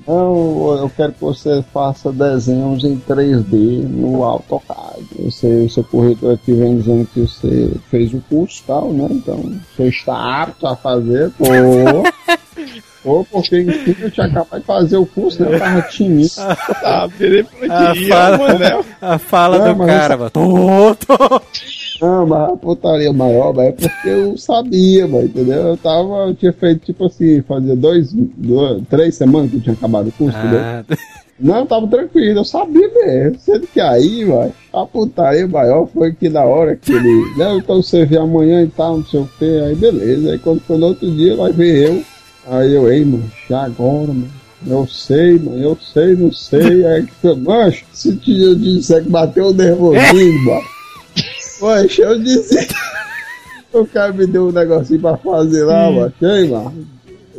[0.08, 5.04] Não, eu quero que você faça desenhos em 3D no AutoCAD.
[5.18, 9.08] Você, o seu currículo aqui vem dizendo que você fez o curso e tal, né?
[9.10, 11.32] Então, você está apto a fazer.
[11.36, 11.44] Tô.
[13.06, 15.54] Tô, porque enfim eu tinha acabado de fazer o curso, né?
[15.54, 16.28] Eu tava tímido.
[16.82, 18.84] Ah, virei pra A fala, Manel.
[19.00, 20.30] a fala Não, do mas cara, mano.
[20.30, 21.40] Tô, tô.
[22.00, 25.68] Não, mas a putaria maior, mas é porque eu sabia, mano, entendeu?
[25.68, 29.74] Eu tava, eu tinha feito tipo assim, fazia dois, duas, três semanas que eu tinha
[29.74, 30.60] acabado o curso, entendeu?
[30.60, 30.84] Ah,
[31.38, 33.38] Não, eu tava tranquilo, eu sabia mesmo.
[33.38, 37.34] Sendo que aí, mano, a putaria maior foi que na hora que ele.
[37.38, 40.32] Não, então você vê amanhã e tal, não sei o que, aí beleza.
[40.32, 42.02] Aí quando foi no outro dia, vai ver eu.
[42.48, 44.28] Aí eu, ei, mano, já agora, mano.
[44.66, 46.84] Eu sei, mano, eu sei, não sei.
[46.86, 50.62] Aí que foi, mancho, se te- eu disser que bateu o nervosismo, mano.
[51.58, 52.66] Poxa, eu disse.
[53.72, 56.12] O cara me deu um negocinho pra fazer lá, mano.
[56.22, 56.86] Ei, mano.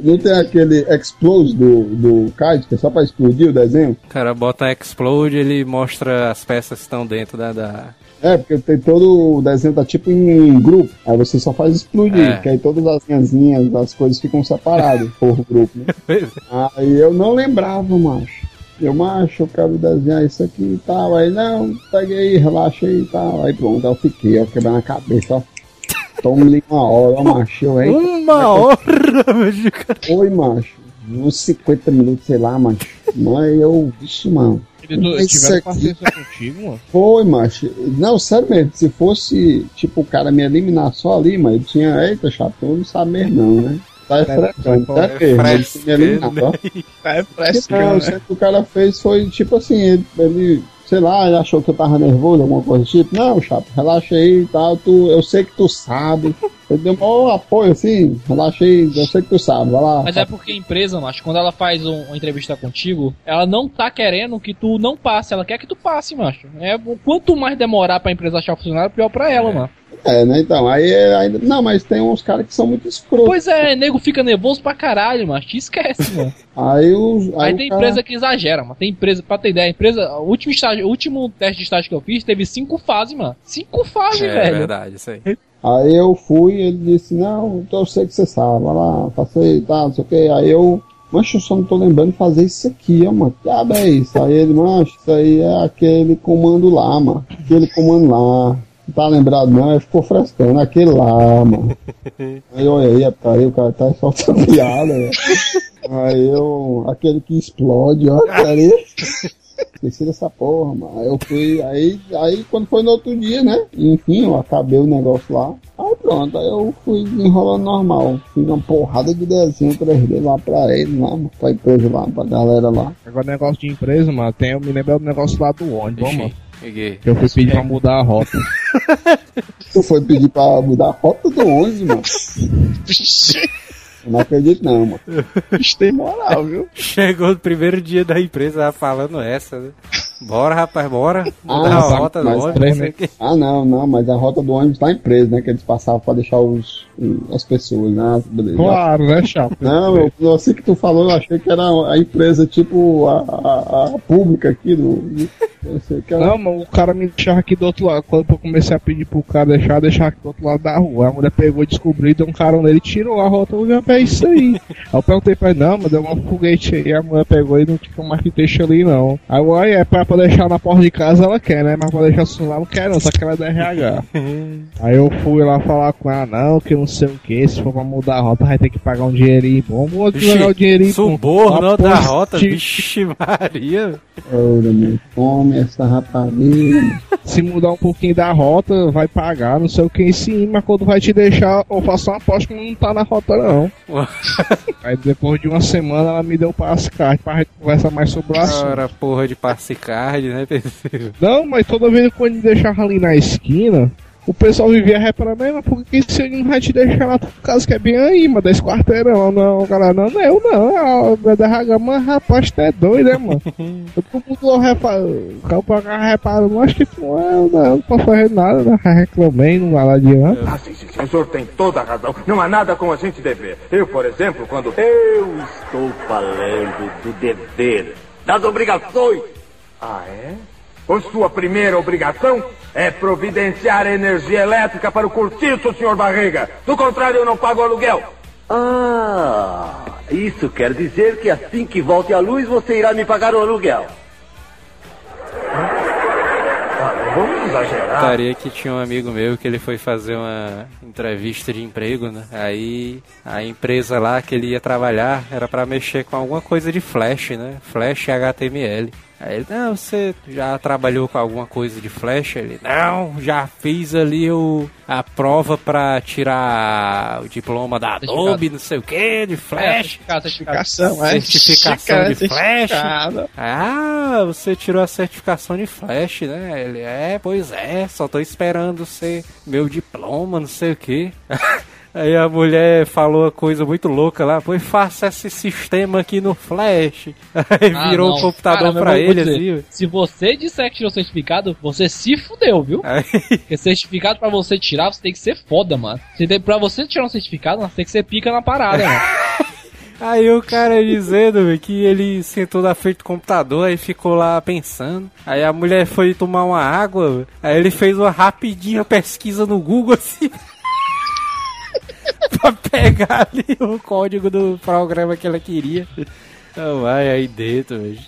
[0.03, 3.97] Não tem aquele explode do, do kite, que é só pra explodir o desenho?
[4.03, 7.51] O cara bota explode, ele mostra as peças que estão dentro da.
[7.51, 7.95] da...
[8.21, 10.89] É, porque tem todo o desenho tá tipo em grupo.
[11.05, 12.37] Aí você só faz explodir, É.
[12.37, 15.85] que aí todas as linhazinhas, as coisas ficam separadas por grupo, né?
[16.75, 18.47] Aí eu não lembrava, macho.
[18.81, 21.15] Eu, macho, eu quero desenhar isso aqui e tal.
[21.15, 23.43] Aí, não, peguei aí, relaxa aí e tal.
[23.43, 25.41] Aí pronto, aí eu fiquei, ó, quebrando a cabeça, ó.
[26.21, 27.65] Tome-lhe uma hora, ó, macho.
[27.65, 28.79] Eu, aí, Uma hora,
[29.33, 30.17] meu.
[30.19, 30.73] Oi, macho.
[31.09, 32.79] Uns 50 minutos, sei lá, macho.
[33.15, 34.61] Mas eu, vixe, mano.
[34.89, 36.79] Eles tiveram aqui- paciência contigo, mano.
[36.91, 37.71] Foi, macho.
[37.97, 38.71] Não, sério mesmo.
[38.73, 42.03] Se fosse, tipo, o cara me eliminar só ali, mas ele tinha.
[42.05, 43.79] Eita, chato, não sabe mesmo, não, né?
[44.07, 45.47] Tá frescando, tá é mesmo.
[45.47, 46.53] Ele tinha me eliminado, ó.
[47.03, 51.27] É Não, frescando, o que o cara fez foi, tipo assim, ele, ele, sei lá,
[51.27, 53.15] ele achou que eu tava nervoso, alguma coisa do tipo.
[53.15, 54.77] Não, chato, relaxa aí e tal.
[54.77, 56.33] Tu, eu sei que tu sabe.
[56.69, 60.03] Ele deu um apoio assim, relaxa aí, eu sei que tu sabe, vai lá.
[60.03, 63.69] Mas é porque a empresa, macho, quando ela faz um- uma entrevista contigo, ela não
[63.69, 66.47] tá querendo que tu não passe, ela quer que tu passe, macho.
[66.59, 69.69] É, quanto mais demorar pra empresa achar o funcionário, pior pra ela, mano.
[70.07, 71.39] É, né, então, aí é, ainda.
[71.41, 73.27] Não, mas tem uns caras que são muito escrotos.
[73.27, 75.47] Pois é, nego fica nervoso pra caralho, macho.
[75.47, 76.33] Te esquece, mano.
[76.55, 78.75] Aí, os, Aí, o tem cara- empresa que exagera, mano.
[78.79, 81.89] Tem empresa, pra ter ideia, a empresa, o último, estágio, o último teste de estágio
[81.89, 83.35] que eu fiz teve cinco fases, mano.
[83.43, 84.57] Cinco fases, É velho.
[84.59, 85.21] verdade, isso aí.
[85.63, 89.09] Aí eu fui e ele disse, não, então eu sei que você sabe, vai lá,
[89.15, 90.15] passei e tal, não sei o que.
[90.29, 90.81] Aí eu,
[91.11, 93.35] mancho, eu só não tô lembrando de fazer isso aqui, ó, mano.
[93.41, 94.21] Que diabo é isso?
[94.23, 97.25] Aí ele, mancho, isso aí é aquele comando lá, mano.
[97.43, 98.57] Aquele comando lá.
[98.87, 101.77] Não tá lembrado não, aí ficou frescando, aquele lá, mano.
[102.55, 105.11] Aí olha aí, aí o cara tá soltando piada, né?
[105.89, 108.71] Aí eu, aquele que explode, ó, peraí.
[109.75, 110.99] Esqueci dessa porra, mano.
[110.99, 113.65] Aí eu fui, aí, aí quando foi no outro dia, né?
[113.75, 115.53] Enfim, eu acabei o negócio lá.
[115.77, 118.19] Aí pronto, aí eu fui enrolando normal.
[118.33, 122.23] Fiz uma porrada de desenho 3D lá pra ele, lá, mano, pra empresa lá, pra
[122.23, 122.93] galera lá.
[123.05, 126.46] Agora, negócio de empresa, mano, tem, eu me lembro do negócio lá do ônibus, mano.
[126.59, 126.99] Peguei.
[127.05, 128.37] Eu fui pedir pra mudar a rota.
[129.73, 132.01] Tu foi pedir pra mudar a rota do ônibus, mano.
[134.05, 134.99] Eu não acredito não, mano.
[135.59, 136.67] Isso tem moral, viu?
[136.73, 139.69] Chegou no primeiro dia da empresa falando essa, né?
[140.21, 141.23] Bora, rapaz, bora.
[141.43, 143.09] Mudar Ah, a rota do ônibus, não sei quê.
[143.19, 145.41] Ah, não, não, mas a rota do ônibus tá em presa, né?
[145.41, 146.85] Que eles passavam pra deixar os,
[147.33, 148.21] as pessoas, né?
[148.25, 148.57] Beleza.
[148.57, 149.55] Claro, né, Chapo?
[149.61, 153.19] Não, eu, eu- assim que tu falou, eu achei que era a empresa tipo a,
[153.19, 155.27] a, a pública aqui do.
[155.87, 156.25] Sei que era...
[156.25, 158.03] Não, mas o cara me deixava aqui do outro lado.
[158.03, 161.09] Quando eu comecei a pedir pro cara deixar, deixar aqui do outro lado da rua.
[161.09, 163.55] A mulher pegou e descobriu, deu um carão nele tirou a rota.
[163.55, 164.55] Eu já é isso aí.
[164.69, 166.93] aí eu perguntei pra ele, não, mas deu um foguete aí.
[166.93, 169.19] A mulher pegou e não tinha mais que deixar ali, não.
[169.27, 171.75] Aí eu, aí é pra, pra deixar na porta de casa, ela quer, né?
[171.77, 172.99] Mas pra deixar o celular não quer, não.
[172.99, 174.03] Só que ela é da RH.
[174.81, 177.73] Aí eu fui lá falar com ela, não, que não sei o que, se for
[177.73, 179.85] pra mudar a rota vai ter que pagar um dinheirinho bom.
[179.85, 181.11] Vou pagar o dinheirinho bom.
[181.11, 183.99] Suborno da rota, vixe Maria.
[184.31, 187.01] Ora, meu, come essa rapariga.
[187.23, 190.85] Se mudar um pouquinho da rota, vai pagar, não sei o que em cima, quando
[190.85, 193.71] vai te deixar, eu faço uma aposta que não tá na rota não.
[194.83, 198.09] Aí depois de uma semana ela me deu o passe card pra gente conversar mais
[198.09, 198.67] sobre o assunto.
[198.67, 199.96] Ora, porra de passe card,
[200.29, 201.11] né, PC?
[201.19, 203.91] Não, mas toda vez que eu me deixava ali na esquina,
[204.27, 207.31] o pessoal vivia reparando, "Mas por que esse ele não vai te deixar lá por
[207.41, 211.35] causa que é bem aí, mano, 10 quarteirão, não, cara, não, não, eu não, é
[211.35, 213.41] da mas rapaz, tu é doido, né, mano?
[213.95, 218.03] Todo mundo repara, o cara repara, não acho que tu não é, não, não pode
[218.03, 220.41] fazer nada, né, reclamei, não vai lá adiante.
[220.43, 222.13] Mas o senhor tem toda a razão.
[222.25, 223.57] Não há nada como a gente dever.
[223.71, 224.73] Eu, por exemplo, quando.
[224.77, 227.93] Eu estou falando do dever,
[228.25, 229.36] das obrigações.
[229.81, 230.33] Ah, é?
[230.85, 236.49] Pois sua primeira obrigação é providenciar energia elétrica para o cortiço, senhor Barriga.
[236.65, 238.01] Do contrário, eu não pago aluguel.
[238.49, 239.73] Ah,
[240.09, 243.85] isso quer dizer que assim que volte a luz você irá me pagar o aluguel.
[247.13, 247.99] Vamos exagerar.
[247.99, 252.25] Contaria que tinha um amigo meu que ele foi fazer uma entrevista de emprego, né?
[252.31, 256.79] Aí a empresa lá que ele ia trabalhar era pra mexer com alguma coisa de
[256.79, 257.57] Flash, né?
[257.61, 258.91] Flash HTML.
[259.19, 262.35] Aí ele, não, você já trabalhou com alguma coisa de Flash?
[262.35, 268.59] Ele, não, já fiz ali o, a prova pra tirar o diploma da Adobe, não
[268.59, 269.99] sei o que, de Flash.
[270.07, 271.19] É, Certificação, é?
[271.19, 272.71] Certificação de Flash.
[273.35, 276.63] Ah, você tirou a certificação de Flash, né?
[276.63, 281.11] Ele, é, pois é, só tô esperando ser meu diploma, não sei o que.
[281.97, 286.35] Aí a mulher falou uma coisa muito louca lá, pois faça esse sistema aqui no
[286.35, 287.09] Flash.
[287.59, 289.65] Aí Ah, virou o computador Cara, pra ele, dizer, assim.
[289.69, 292.81] Se você disser que tirou certificado, você se fudeu, viu?
[293.29, 295.99] Porque certificado pra você tirar, você tem que ser foda, mano.
[296.15, 299.01] Você tem, pra você tirar um certificado, você tem que ser pica na parada, mano.
[299.99, 305.09] Aí o cara dizendo que ele sentou na frente do computador e ficou lá pensando.
[305.25, 309.95] Aí a mulher foi tomar uma água, aí ele fez uma rapidinha pesquisa no Google
[309.95, 310.29] assim.
[312.39, 315.87] pra pegar ali o código do programa que ela queria.
[316.81, 317.99] Vai aí dentro, velho.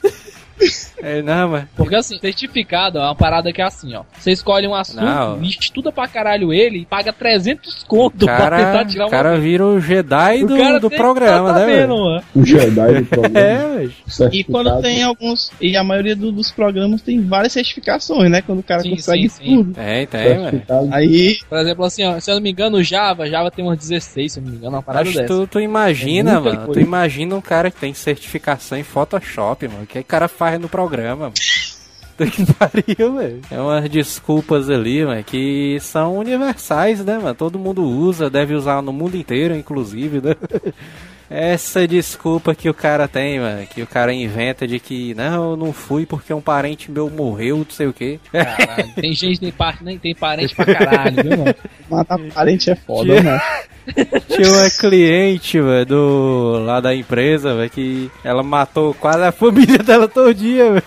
[1.01, 1.65] É, não, mas.
[1.75, 4.03] Porque assim, certificado é uma parada que é assim, ó.
[4.17, 5.41] Você escolhe um assunto, Não.
[5.41, 9.11] estuda pra caralho ele e paga 300 conto O pra cara, tentar tirar o uma
[9.11, 11.89] cara vira o Jedi O do, cara do programa, tá né, velho?
[11.89, 12.23] mano.
[12.35, 13.39] O Jedi do programa.
[13.39, 13.89] É.
[14.33, 15.51] E quando tem alguns.
[15.61, 18.41] E a maioria do- dos programas tem várias certificações, né?
[18.41, 19.55] Quando o cara Sim, consegue sim, sim.
[19.55, 19.73] tudo.
[19.73, 20.63] Tem, tem, velho.
[20.91, 21.37] Aí.
[21.47, 24.33] Por exemplo, assim, ó, se eu não me engano, o Java, Java tem umas 16,
[24.33, 25.27] se eu não me engano, uma parada Mas dessa.
[25.27, 26.73] tu, tu imagina, É mano.
[26.73, 29.83] Tu imagina um cara que tem certificação em Photoshop, mano.
[29.83, 31.31] O que o cara faz no programa,
[32.17, 33.41] que pariu, velho.
[33.51, 37.35] É umas desculpas ali, mano, que são universais, né, mano?
[37.35, 40.35] Todo mundo usa, deve usar no mundo inteiro, inclusive, né?
[41.29, 45.57] Essa desculpa que o cara tem, mano, que o cara inventa de que, não, eu
[45.57, 48.19] não fui porque um parente meu morreu, não sei o quê.
[48.31, 51.55] Caralho, tem gente, tem, par, nem tem parente pra caralho, viu, mano?
[51.87, 53.41] Matar parente é foda, Tinha- né?
[54.27, 59.77] Tinha uma cliente, velho, do lá da empresa, velho, que ela matou quase a família
[59.85, 60.83] dela todinha, velho.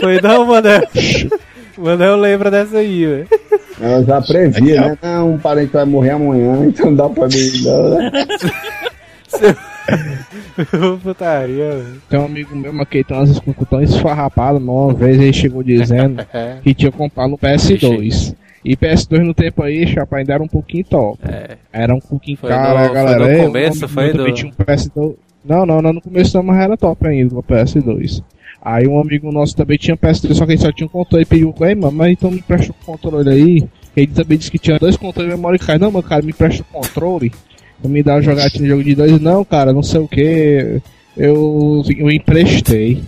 [0.00, 0.82] Foi não, Manel?
[1.78, 3.28] Manel lembra dessa aí, velho.
[3.80, 4.98] Ela já previa, né?
[5.02, 7.62] Não, um parente vai morrer amanhã, então dá pra mim.
[7.64, 7.98] Não,
[11.02, 11.84] Putaria.
[12.08, 15.62] Tem um amigo meu, mas que ele tem umas tão esfarrapadas, uma vez ele chegou
[15.62, 16.58] dizendo É.
[16.62, 18.34] que tinha comprado um PS2.
[18.64, 21.18] E PS2 no tempo aí, chapa, ainda era um pouquinho top.
[21.70, 23.18] Era um pouquinho Foi caro, no- a foi galera.
[23.18, 25.14] no "Ei, começo, foi do- tinha um PS2.
[25.44, 28.22] Não, não, não, no começo não, mas era top ainda, o PS2.
[28.62, 31.26] Aí um amigo nosso também tinha PS3, só que ele só tinha um controle e
[31.26, 33.68] pediu, ei, mano, mas então me presta o controle aí.
[33.94, 35.80] Ele também disse que tinha dois controles de memória card.
[35.82, 37.30] Não, meu cara, me presta o controle.
[37.84, 39.20] Pra me uma jogatina de jogo de dois.
[39.20, 40.80] Não, cara, não sei o que.
[41.14, 43.02] Eu, eu emprestei.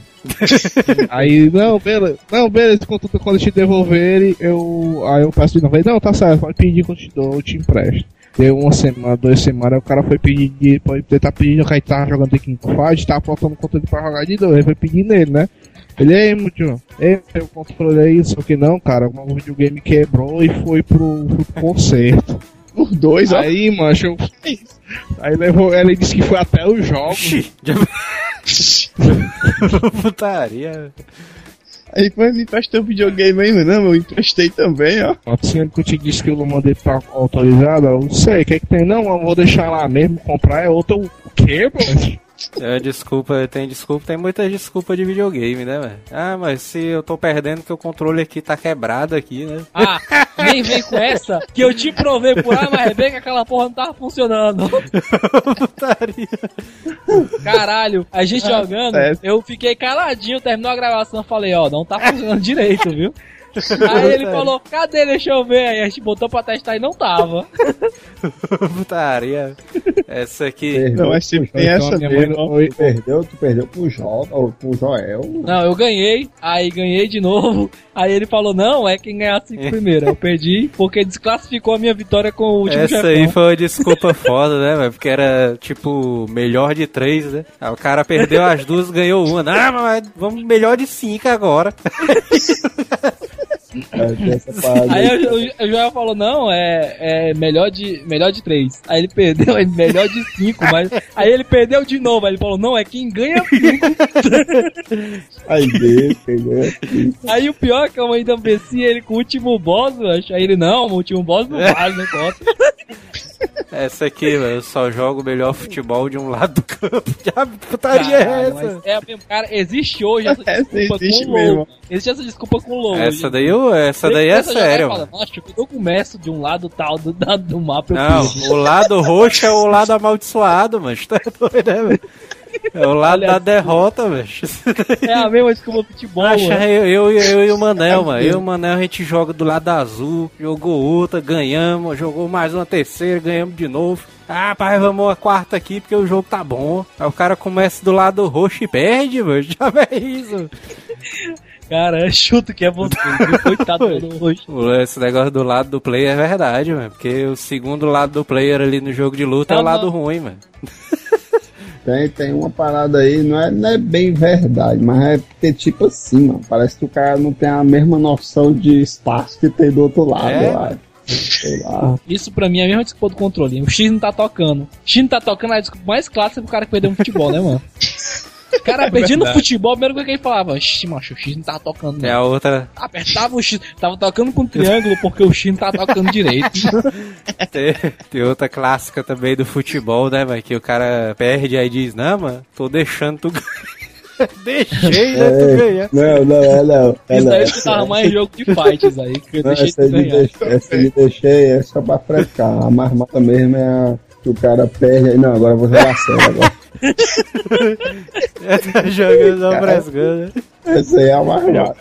[1.09, 2.19] aí, não, beleza.
[2.31, 5.03] Não, beleza, quando, quando eu te devolver eu.
[5.07, 5.77] Aí eu peço de novo.
[5.83, 8.05] Não, tá certo, pode pedir eu te dou, eu te empresto.
[8.37, 10.79] Deu uma semana, duas semanas, o cara foi pedir de.
[10.81, 13.55] Pode ele tá pedindo que a gente tava jogando The King of Fighters, tava faltando
[13.55, 14.53] o controle pra jogar de dois.
[14.57, 15.49] Ele foi pedir nele, né?
[15.99, 20.51] Ele, ei, muito, ei, o controle aí, só que não, cara, o videogame quebrou e
[20.63, 22.39] foi pro, pro concerto.
[22.77, 23.39] Os dois, ó.
[23.39, 24.17] Aí, mancho, eu...
[25.21, 27.51] Aí levou, ela disse que foi até os jogos.
[30.03, 30.93] Putaria.
[31.93, 33.65] Aí foi me emprestou um videogame aí, mano.
[33.65, 35.17] Não, eu emprestei também, ó.
[35.25, 38.55] Assim que eu te disse que eu mandei pra autorizada, eu não sei, o que
[38.55, 38.85] é que tem?
[38.85, 41.11] Não, eu vou deixar lá mesmo, comprar é outro.
[41.25, 42.26] O quê, mano?
[42.61, 45.99] É, desculpa, tem desculpa, tem muita desculpa de videogame, né, velho?
[46.11, 49.65] Ah, mas se eu tô perdendo que o controle aqui tá quebrado aqui, né?
[49.75, 50.01] Ah,
[50.39, 53.65] nem vem com essa que eu te provei por A mais B que aquela porra
[53.65, 54.69] não tava funcionando.
[57.43, 61.99] Caralho, a gente Ah, jogando, eu fiquei caladinho, terminou a gravação, falei, ó, não tá
[61.99, 63.13] funcionando direito, viu?
[63.91, 65.07] Aí ele falou, cadê?
[65.07, 65.67] Deixa eu ver.
[65.67, 67.47] Aí a gente botou pra testar e não tava.
[68.77, 69.57] Putaria.
[70.07, 70.91] Essa aqui.
[70.91, 72.35] Não, mas se tem essa mesmo.
[72.69, 75.21] Tu perdeu, tu perdeu pro, jo, ou pro Joel.
[75.25, 77.71] Não, eu ganhei, aí ganhei de novo.
[77.95, 80.07] Aí ele falou, não, é quem ganhar cinco primeiro.
[80.07, 83.11] Eu perdi, porque desclassificou a minha vitória com o último Essa chefão.
[83.11, 84.93] aí foi uma desculpa foda, né, velho?
[84.93, 87.45] Porque era, tipo, melhor de três, né?
[87.61, 89.43] Aí o cara perdeu as duas ganhou uma.
[89.43, 91.75] Não, mas vamos melhor de cinco agora.
[93.93, 94.07] É,
[94.93, 98.81] Aí o, Joel falou, não, é, é melhor, de, melhor de três.
[98.89, 100.91] Aí ele perdeu, é melhor de cinco, mas.
[101.15, 102.27] Aí ele perdeu de novo.
[102.27, 103.43] Aí ele falou, não, é quem ganha.
[105.49, 106.73] Aí dele, entendeu?
[107.29, 110.35] Aí o pior é que eu ainda venci ele com o último boss, eu acho.
[110.35, 112.45] Aí ele, não, o último boss não vale, não conta.
[113.73, 117.03] Essa aqui, eu só jogo o melhor futebol de um lado do campo.
[117.03, 117.33] Que
[117.69, 118.81] putaria é essa?
[118.85, 121.45] é mesmo, cara, existe hoje essa Essa desculpa existe com o logo.
[121.49, 121.69] mesmo.
[121.91, 122.97] Existe essa desculpa com o logo.
[123.03, 124.89] Essa daí, eu- essa daí é Essa sério.
[124.89, 127.93] falar, Nossa, eu começo de um lado tal do, do mapa.
[127.93, 130.97] Não, perco." o lado roxo é o lado amaldiçoado, mano.
[131.09, 132.01] Tá doido, né, velho?
[132.75, 134.29] É o lado da derrota, velho.
[135.03, 138.21] É a mesma desculpa do futebol, Acha, eu, eu, eu e o Manel, mano.
[138.21, 142.55] Eu e o Manel a gente joga do lado azul, jogou outra, ganhamos, jogou mais
[142.55, 144.03] uma terceira, ganhamos de novo.
[144.29, 146.85] Ah, pai, vamos a quarta aqui porque o jogo tá bom.
[146.99, 149.43] Aí o cara começa do lado roxo e perde, mano.
[149.43, 150.51] Já é isso.
[151.69, 152.97] Cara, chuto que é você,
[153.43, 154.73] coitado do roxo.
[154.81, 156.91] Esse negócio do lado do player é verdade, mano.
[156.91, 159.89] Porque o segundo lado do player ali no jogo de luta é o Tá lado
[159.91, 160.39] ruim, mano.
[161.87, 165.87] Tem, tem uma parada aí, não é, não é bem verdade, mas é porque, tipo
[165.87, 169.71] assim, mano, parece que o cara não tem a mesma noção de espaço que tem
[169.71, 170.51] do outro lado, É?
[170.51, 170.77] lá.
[172.09, 173.63] Isso pra mim é a mesma desculpa do controle.
[173.63, 174.63] O X não tá tocando.
[174.63, 176.97] O X não tá tocando é a desculpa mais clássica pro cara que perdeu um
[176.97, 177.63] futebol, né, mano?
[178.57, 179.33] O cara perdendo verdade.
[179.39, 182.05] futebol, a primeira coisa que ele falava, Xi, macho, o X não tá tocando.
[182.05, 182.69] É não." a outra.
[182.77, 186.51] Apertava o X, tava tocando com triângulo porque o X não tá tocando direito.
[187.51, 187.75] Tem,
[188.11, 190.43] tem outra clássica também do futebol, né, mano?
[190.43, 193.47] Que o cara perde aí diz, não, mano, tô deixando tu ganhar.
[194.45, 195.89] Deixei, né, tu É, ganhar.
[195.93, 196.97] não, não, é não.
[197.09, 197.31] É Isso não.
[197.31, 200.03] daí eu escutava mais jogo de fights aí, que eu Não, deixei essa de de
[200.09, 200.17] ganhar.
[200.19, 202.65] deixei, essa de deixei é só pra frescar.
[202.67, 205.19] A mais mata mesmo é a que o cara perde aí.
[205.19, 206.53] Não, agora eu vou jogar sério agora.
[208.73, 210.33] Tá jogando não frescando.
[210.65, 211.75] Essa aí é agora.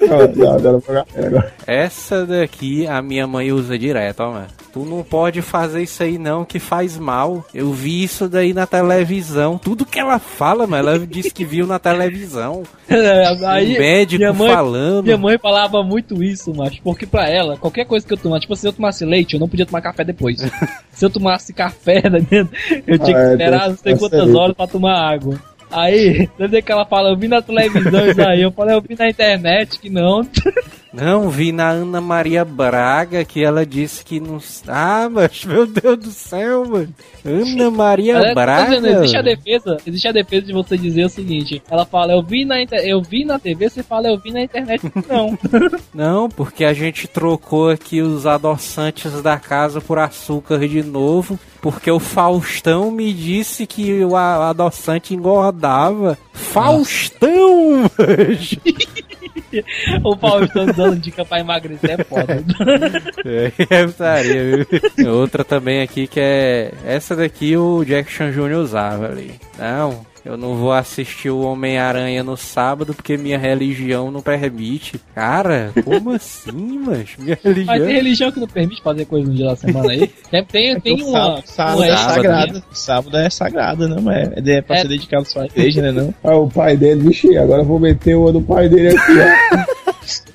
[1.66, 4.48] Essa daqui a minha mãe usa direto, ó, mano.
[4.76, 7.46] Tu não pode fazer isso aí não, que faz mal.
[7.54, 9.58] Eu vi isso daí na televisão.
[9.58, 12.64] Tudo que ela fala, mano, ela disse que viu na televisão.
[13.48, 15.06] Aí, o médico minha mãe, falando.
[15.06, 18.56] Minha mãe falava muito isso, macho, porque pra ela, qualquer coisa que eu tomasse, tipo,
[18.58, 20.42] se eu tomasse leite, eu não podia tomar café depois.
[20.92, 22.50] se eu tomasse café, tá entendendo?
[22.86, 24.36] eu tinha que Ah, é, esperar não sei quantas aí.
[24.36, 25.42] horas pra tomar água.
[25.72, 28.94] Aí, desde que ela fala, eu vi na televisão isso aí, eu falei, eu vi
[29.00, 30.28] na internet que não.
[30.96, 34.40] Não, vi na Ana Maria Braga que ela disse que não.
[34.68, 36.94] Ah, mas meu Deus do céu, mano.
[37.26, 38.70] Ana Maria Ela tá Braga.
[38.70, 42.22] dizendo, existe a defesa, existe a defesa de você dizer o seguinte, ela fala, eu
[42.24, 45.38] vi na, inter- eu vi na TV, você fala, eu vi na internet, não.
[45.94, 51.90] Não, porque a gente trocou aqui os adoçantes da casa por açúcar de novo, porque
[51.90, 56.18] o Faustão me disse que o adoçante engordava.
[56.32, 57.90] Faustão!
[60.04, 62.44] o Faustão dando dica pra emagrecer é foda.
[63.26, 64.66] É, é putaria,
[64.98, 65.14] viu?
[65.16, 66.72] Outra também aqui que é.
[66.86, 68.58] Essa daqui o Jackson Jr.
[68.58, 69.36] usava ali.
[69.58, 75.00] Não, eu não vou assistir o Homem-Aranha no sábado porque minha religião não permite.
[75.14, 76.52] Cara, como assim,
[76.84, 77.76] mas Minha religião.
[77.78, 80.08] Mas tem religião que não permite fazer coisa no dia da semana aí.
[80.32, 81.42] Tem, tem, tem O uma.
[81.46, 82.64] sábado, sábado uma é sagrado.
[82.72, 84.34] Sábado é sagrado, não é?
[84.36, 84.82] É pra É.
[84.82, 85.92] ser dedicado só à igreja, né?
[85.92, 86.14] Não?
[86.24, 89.85] Ah, o pai dele, vixe, agora eu vou meter o do pai dele aqui, ó.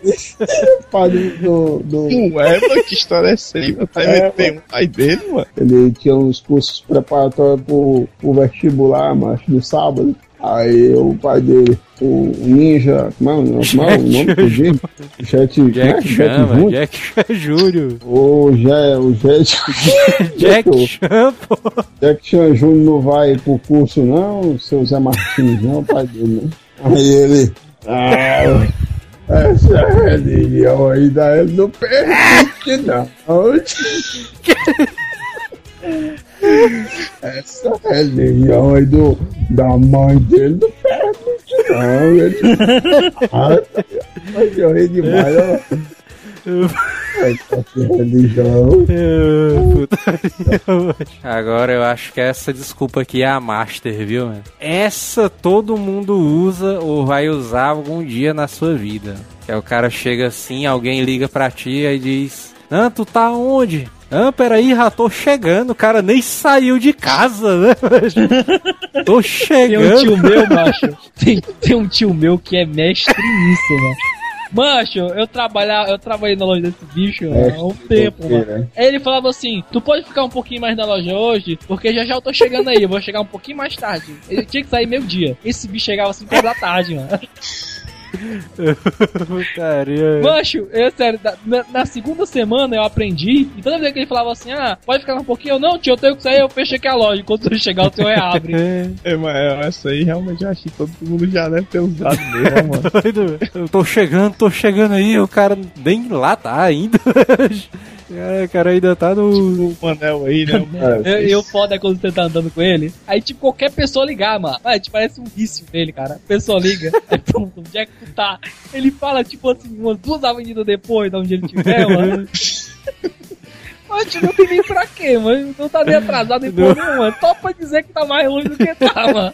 [0.81, 1.81] o pai do.
[1.85, 2.07] do...
[2.07, 3.73] Ué, mano, que história é essa aí?
[3.87, 5.47] Pai É, meteu um pai dele, mano.
[5.57, 10.15] Ele tinha uns cursos preparatórios pro, pro vestibular, macho, no sábado.
[10.43, 13.69] Aí o pai dele, o Ninja, como é o nome?
[13.69, 14.73] Como é o nome do dia?
[15.19, 16.03] Jet, Jack né?
[16.03, 16.71] Chama, Júnior?
[16.71, 17.93] Jack Júnior.
[18.07, 19.57] O Jet, o Jet,
[20.39, 21.59] Jack Chan, pô.
[22.01, 26.07] Jack Chan Júnior não vai pro curso não, o seu Zé Martins, não, o pai
[26.07, 26.51] dele, né?
[26.83, 27.53] Aí ele,
[27.87, 28.67] ah,
[29.31, 33.09] essa religião ainda ele não permite não.
[37.23, 39.17] Essa religião aí do,
[39.51, 42.05] da mãe dele não permite não.
[42.13, 42.39] Ele,
[43.33, 43.63] ah,
[44.57, 45.37] eu ri demais.
[47.97, 48.69] Religião.
[51.23, 54.27] Agora eu acho que essa desculpa aqui é a master, viu?
[54.27, 54.43] mano?
[54.59, 59.17] Essa todo mundo usa ou vai usar algum dia na sua vida.
[59.45, 63.31] Que é o cara chega assim, alguém liga pra ti e diz: Ah, tu tá
[63.31, 63.89] onde?
[64.11, 65.71] Ah, peraí, já tô chegando.
[65.71, 67.75] O cara nem saiu de casa, né?
[69.07, 69.95] tô Tem chegando.
[69.95, 70.97] um tio meu, macho.
[71.17, 73.97] Tem, tem um tio meu que é mestre nisso, mano.
[74.53, 78.45] Macho, eu trabalhar, eu trabalhei na loja desse bicho É, há um tempo, mano.
[78.45, 78.67] né?
[78.77, 82.05] Aí ele falava assim: Tu pode ficar um pouquinho mais na loja hoje, porque já
[82.05, 84.15] já eu tô chegando aí, eu vou chegar um pouquinho mais tarde.
[84.29, 85.37] Ele tinha que sair meio dia.
[85.45, 87.09] Esse bicho chegava às 5 horas da tarde, mano.
[89.27, 90.21] Putaria.
[90.23, 94.33] Macho, eu, sério, na, na segunda semana eu aprendi, e toda vez que ele falava
[94.33, 96.75] assim, ah, pode ficar um pouquinho, eu não, tio, eu tenho que sair, eu fecho
[96.75, 98.51] aqui a loja, enquanto você chegar o seu reabre.
[99.05, 102.69] É, mas essa aí realmente eu acho que todo mundo já deve ter usado mesmo,
[102.69, 102.83] mano.
[103.03, 106.99] Doido, eu tô chegando, tô chegando aí, o cara nem lá tá ainda.
[108.13, 109.77] É, o cara ainda tá no.
[109.81, 110.67] O anel aí, né?
[111.05, 112.93] Eu- E o foda é quando você tá andando com ele.
[113.07, 114.59] Aí, tipo, qualquer pessoa ligar, mano.
[114.65, 116.15] Mas, tipo, parece um vício nele, cara.
[116.15, 116.91] A pessoa liga.
[117.09, 118.39] Aí, pronto, onde é que tu tá?
[118.75, 122.27] Ele fala, tipo assim, umas duas avenidas depois de onde ele tiver, mano.
[123.89, 125.53] Mas tipo, não tem nem pra quê, mano.
[125.59, 127.17] Não tá nem atrasado nem porra nenhuma.
[127.21, 129.33] Só pra dizer que tá mais longe do que tá, mano.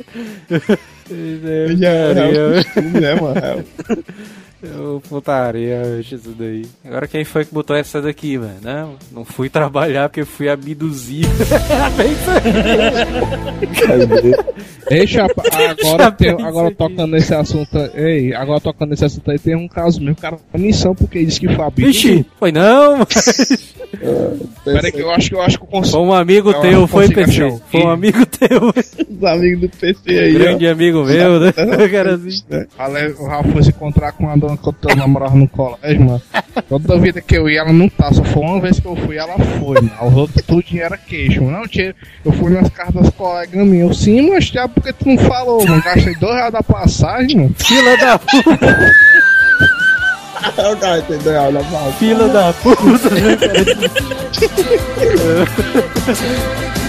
[1.78, 2.12] Já é
[2.48, 3.38] o costume, né, mano?
[3.38, 3.64] É
[4.62, 6.64] Eu putaria, isso daí.
[6.84, 8.56] Agora quem foi que botou essa daqui, mano?
[8.62, 11.28] Não, não fui trabalhar porque fui abduzido.
[15.06, 15.42] Chapa,
[15.80, 20.00] agora, tem, agora tocando nesse assunto, ei, agora tocando nesse assunto aí, tem um caso
[20.00, 21.92] meu, cara, missão porque ele disse que foi abduzido.
[21.92, 23.66] Vixe, foi não, mas...
[24.64, 25.98] Peraí que eu acho que eu acho que eu consigo.
[25.98, 27.20] Foi um amigo eu teu, foi PC.
[27.22, 28.72] achar um Foi um amigo teu.
[29.16, 30.72] Os amigos do PC aí, Grande ó.
[30.72, 31.50] amigo meu, né?
[31.50, 32.42] O cara assim.
[33.18, 36.22] O Rafa foi se encontrar com uma que eu namorava no colégio, mano.
[36.68, 38.12] Toda vida que eu ia, ela não tá.
[38.12, 40.08] Só foi uma vez que eu fui, ela foi, mano.
[40.08, 41.42] Os outros tudinho era queixo.
[41.42, 41.94] Não, tia,
[42.24, 43.88] eu fui nas casas das colegas minhas.
[43.88, 45.82] Eu, sim, mas tia, por que tu não falou, mano?
[45.82, 47.54] Gastei dois reais da passagem, mano.
[47.56, 48.92] Fila da puta.
[50.70, 51.32] O cara entendeu?
[51.40, 51.92] Olha, fala.
[51.92, 53.64] Fila da puta, né, cara?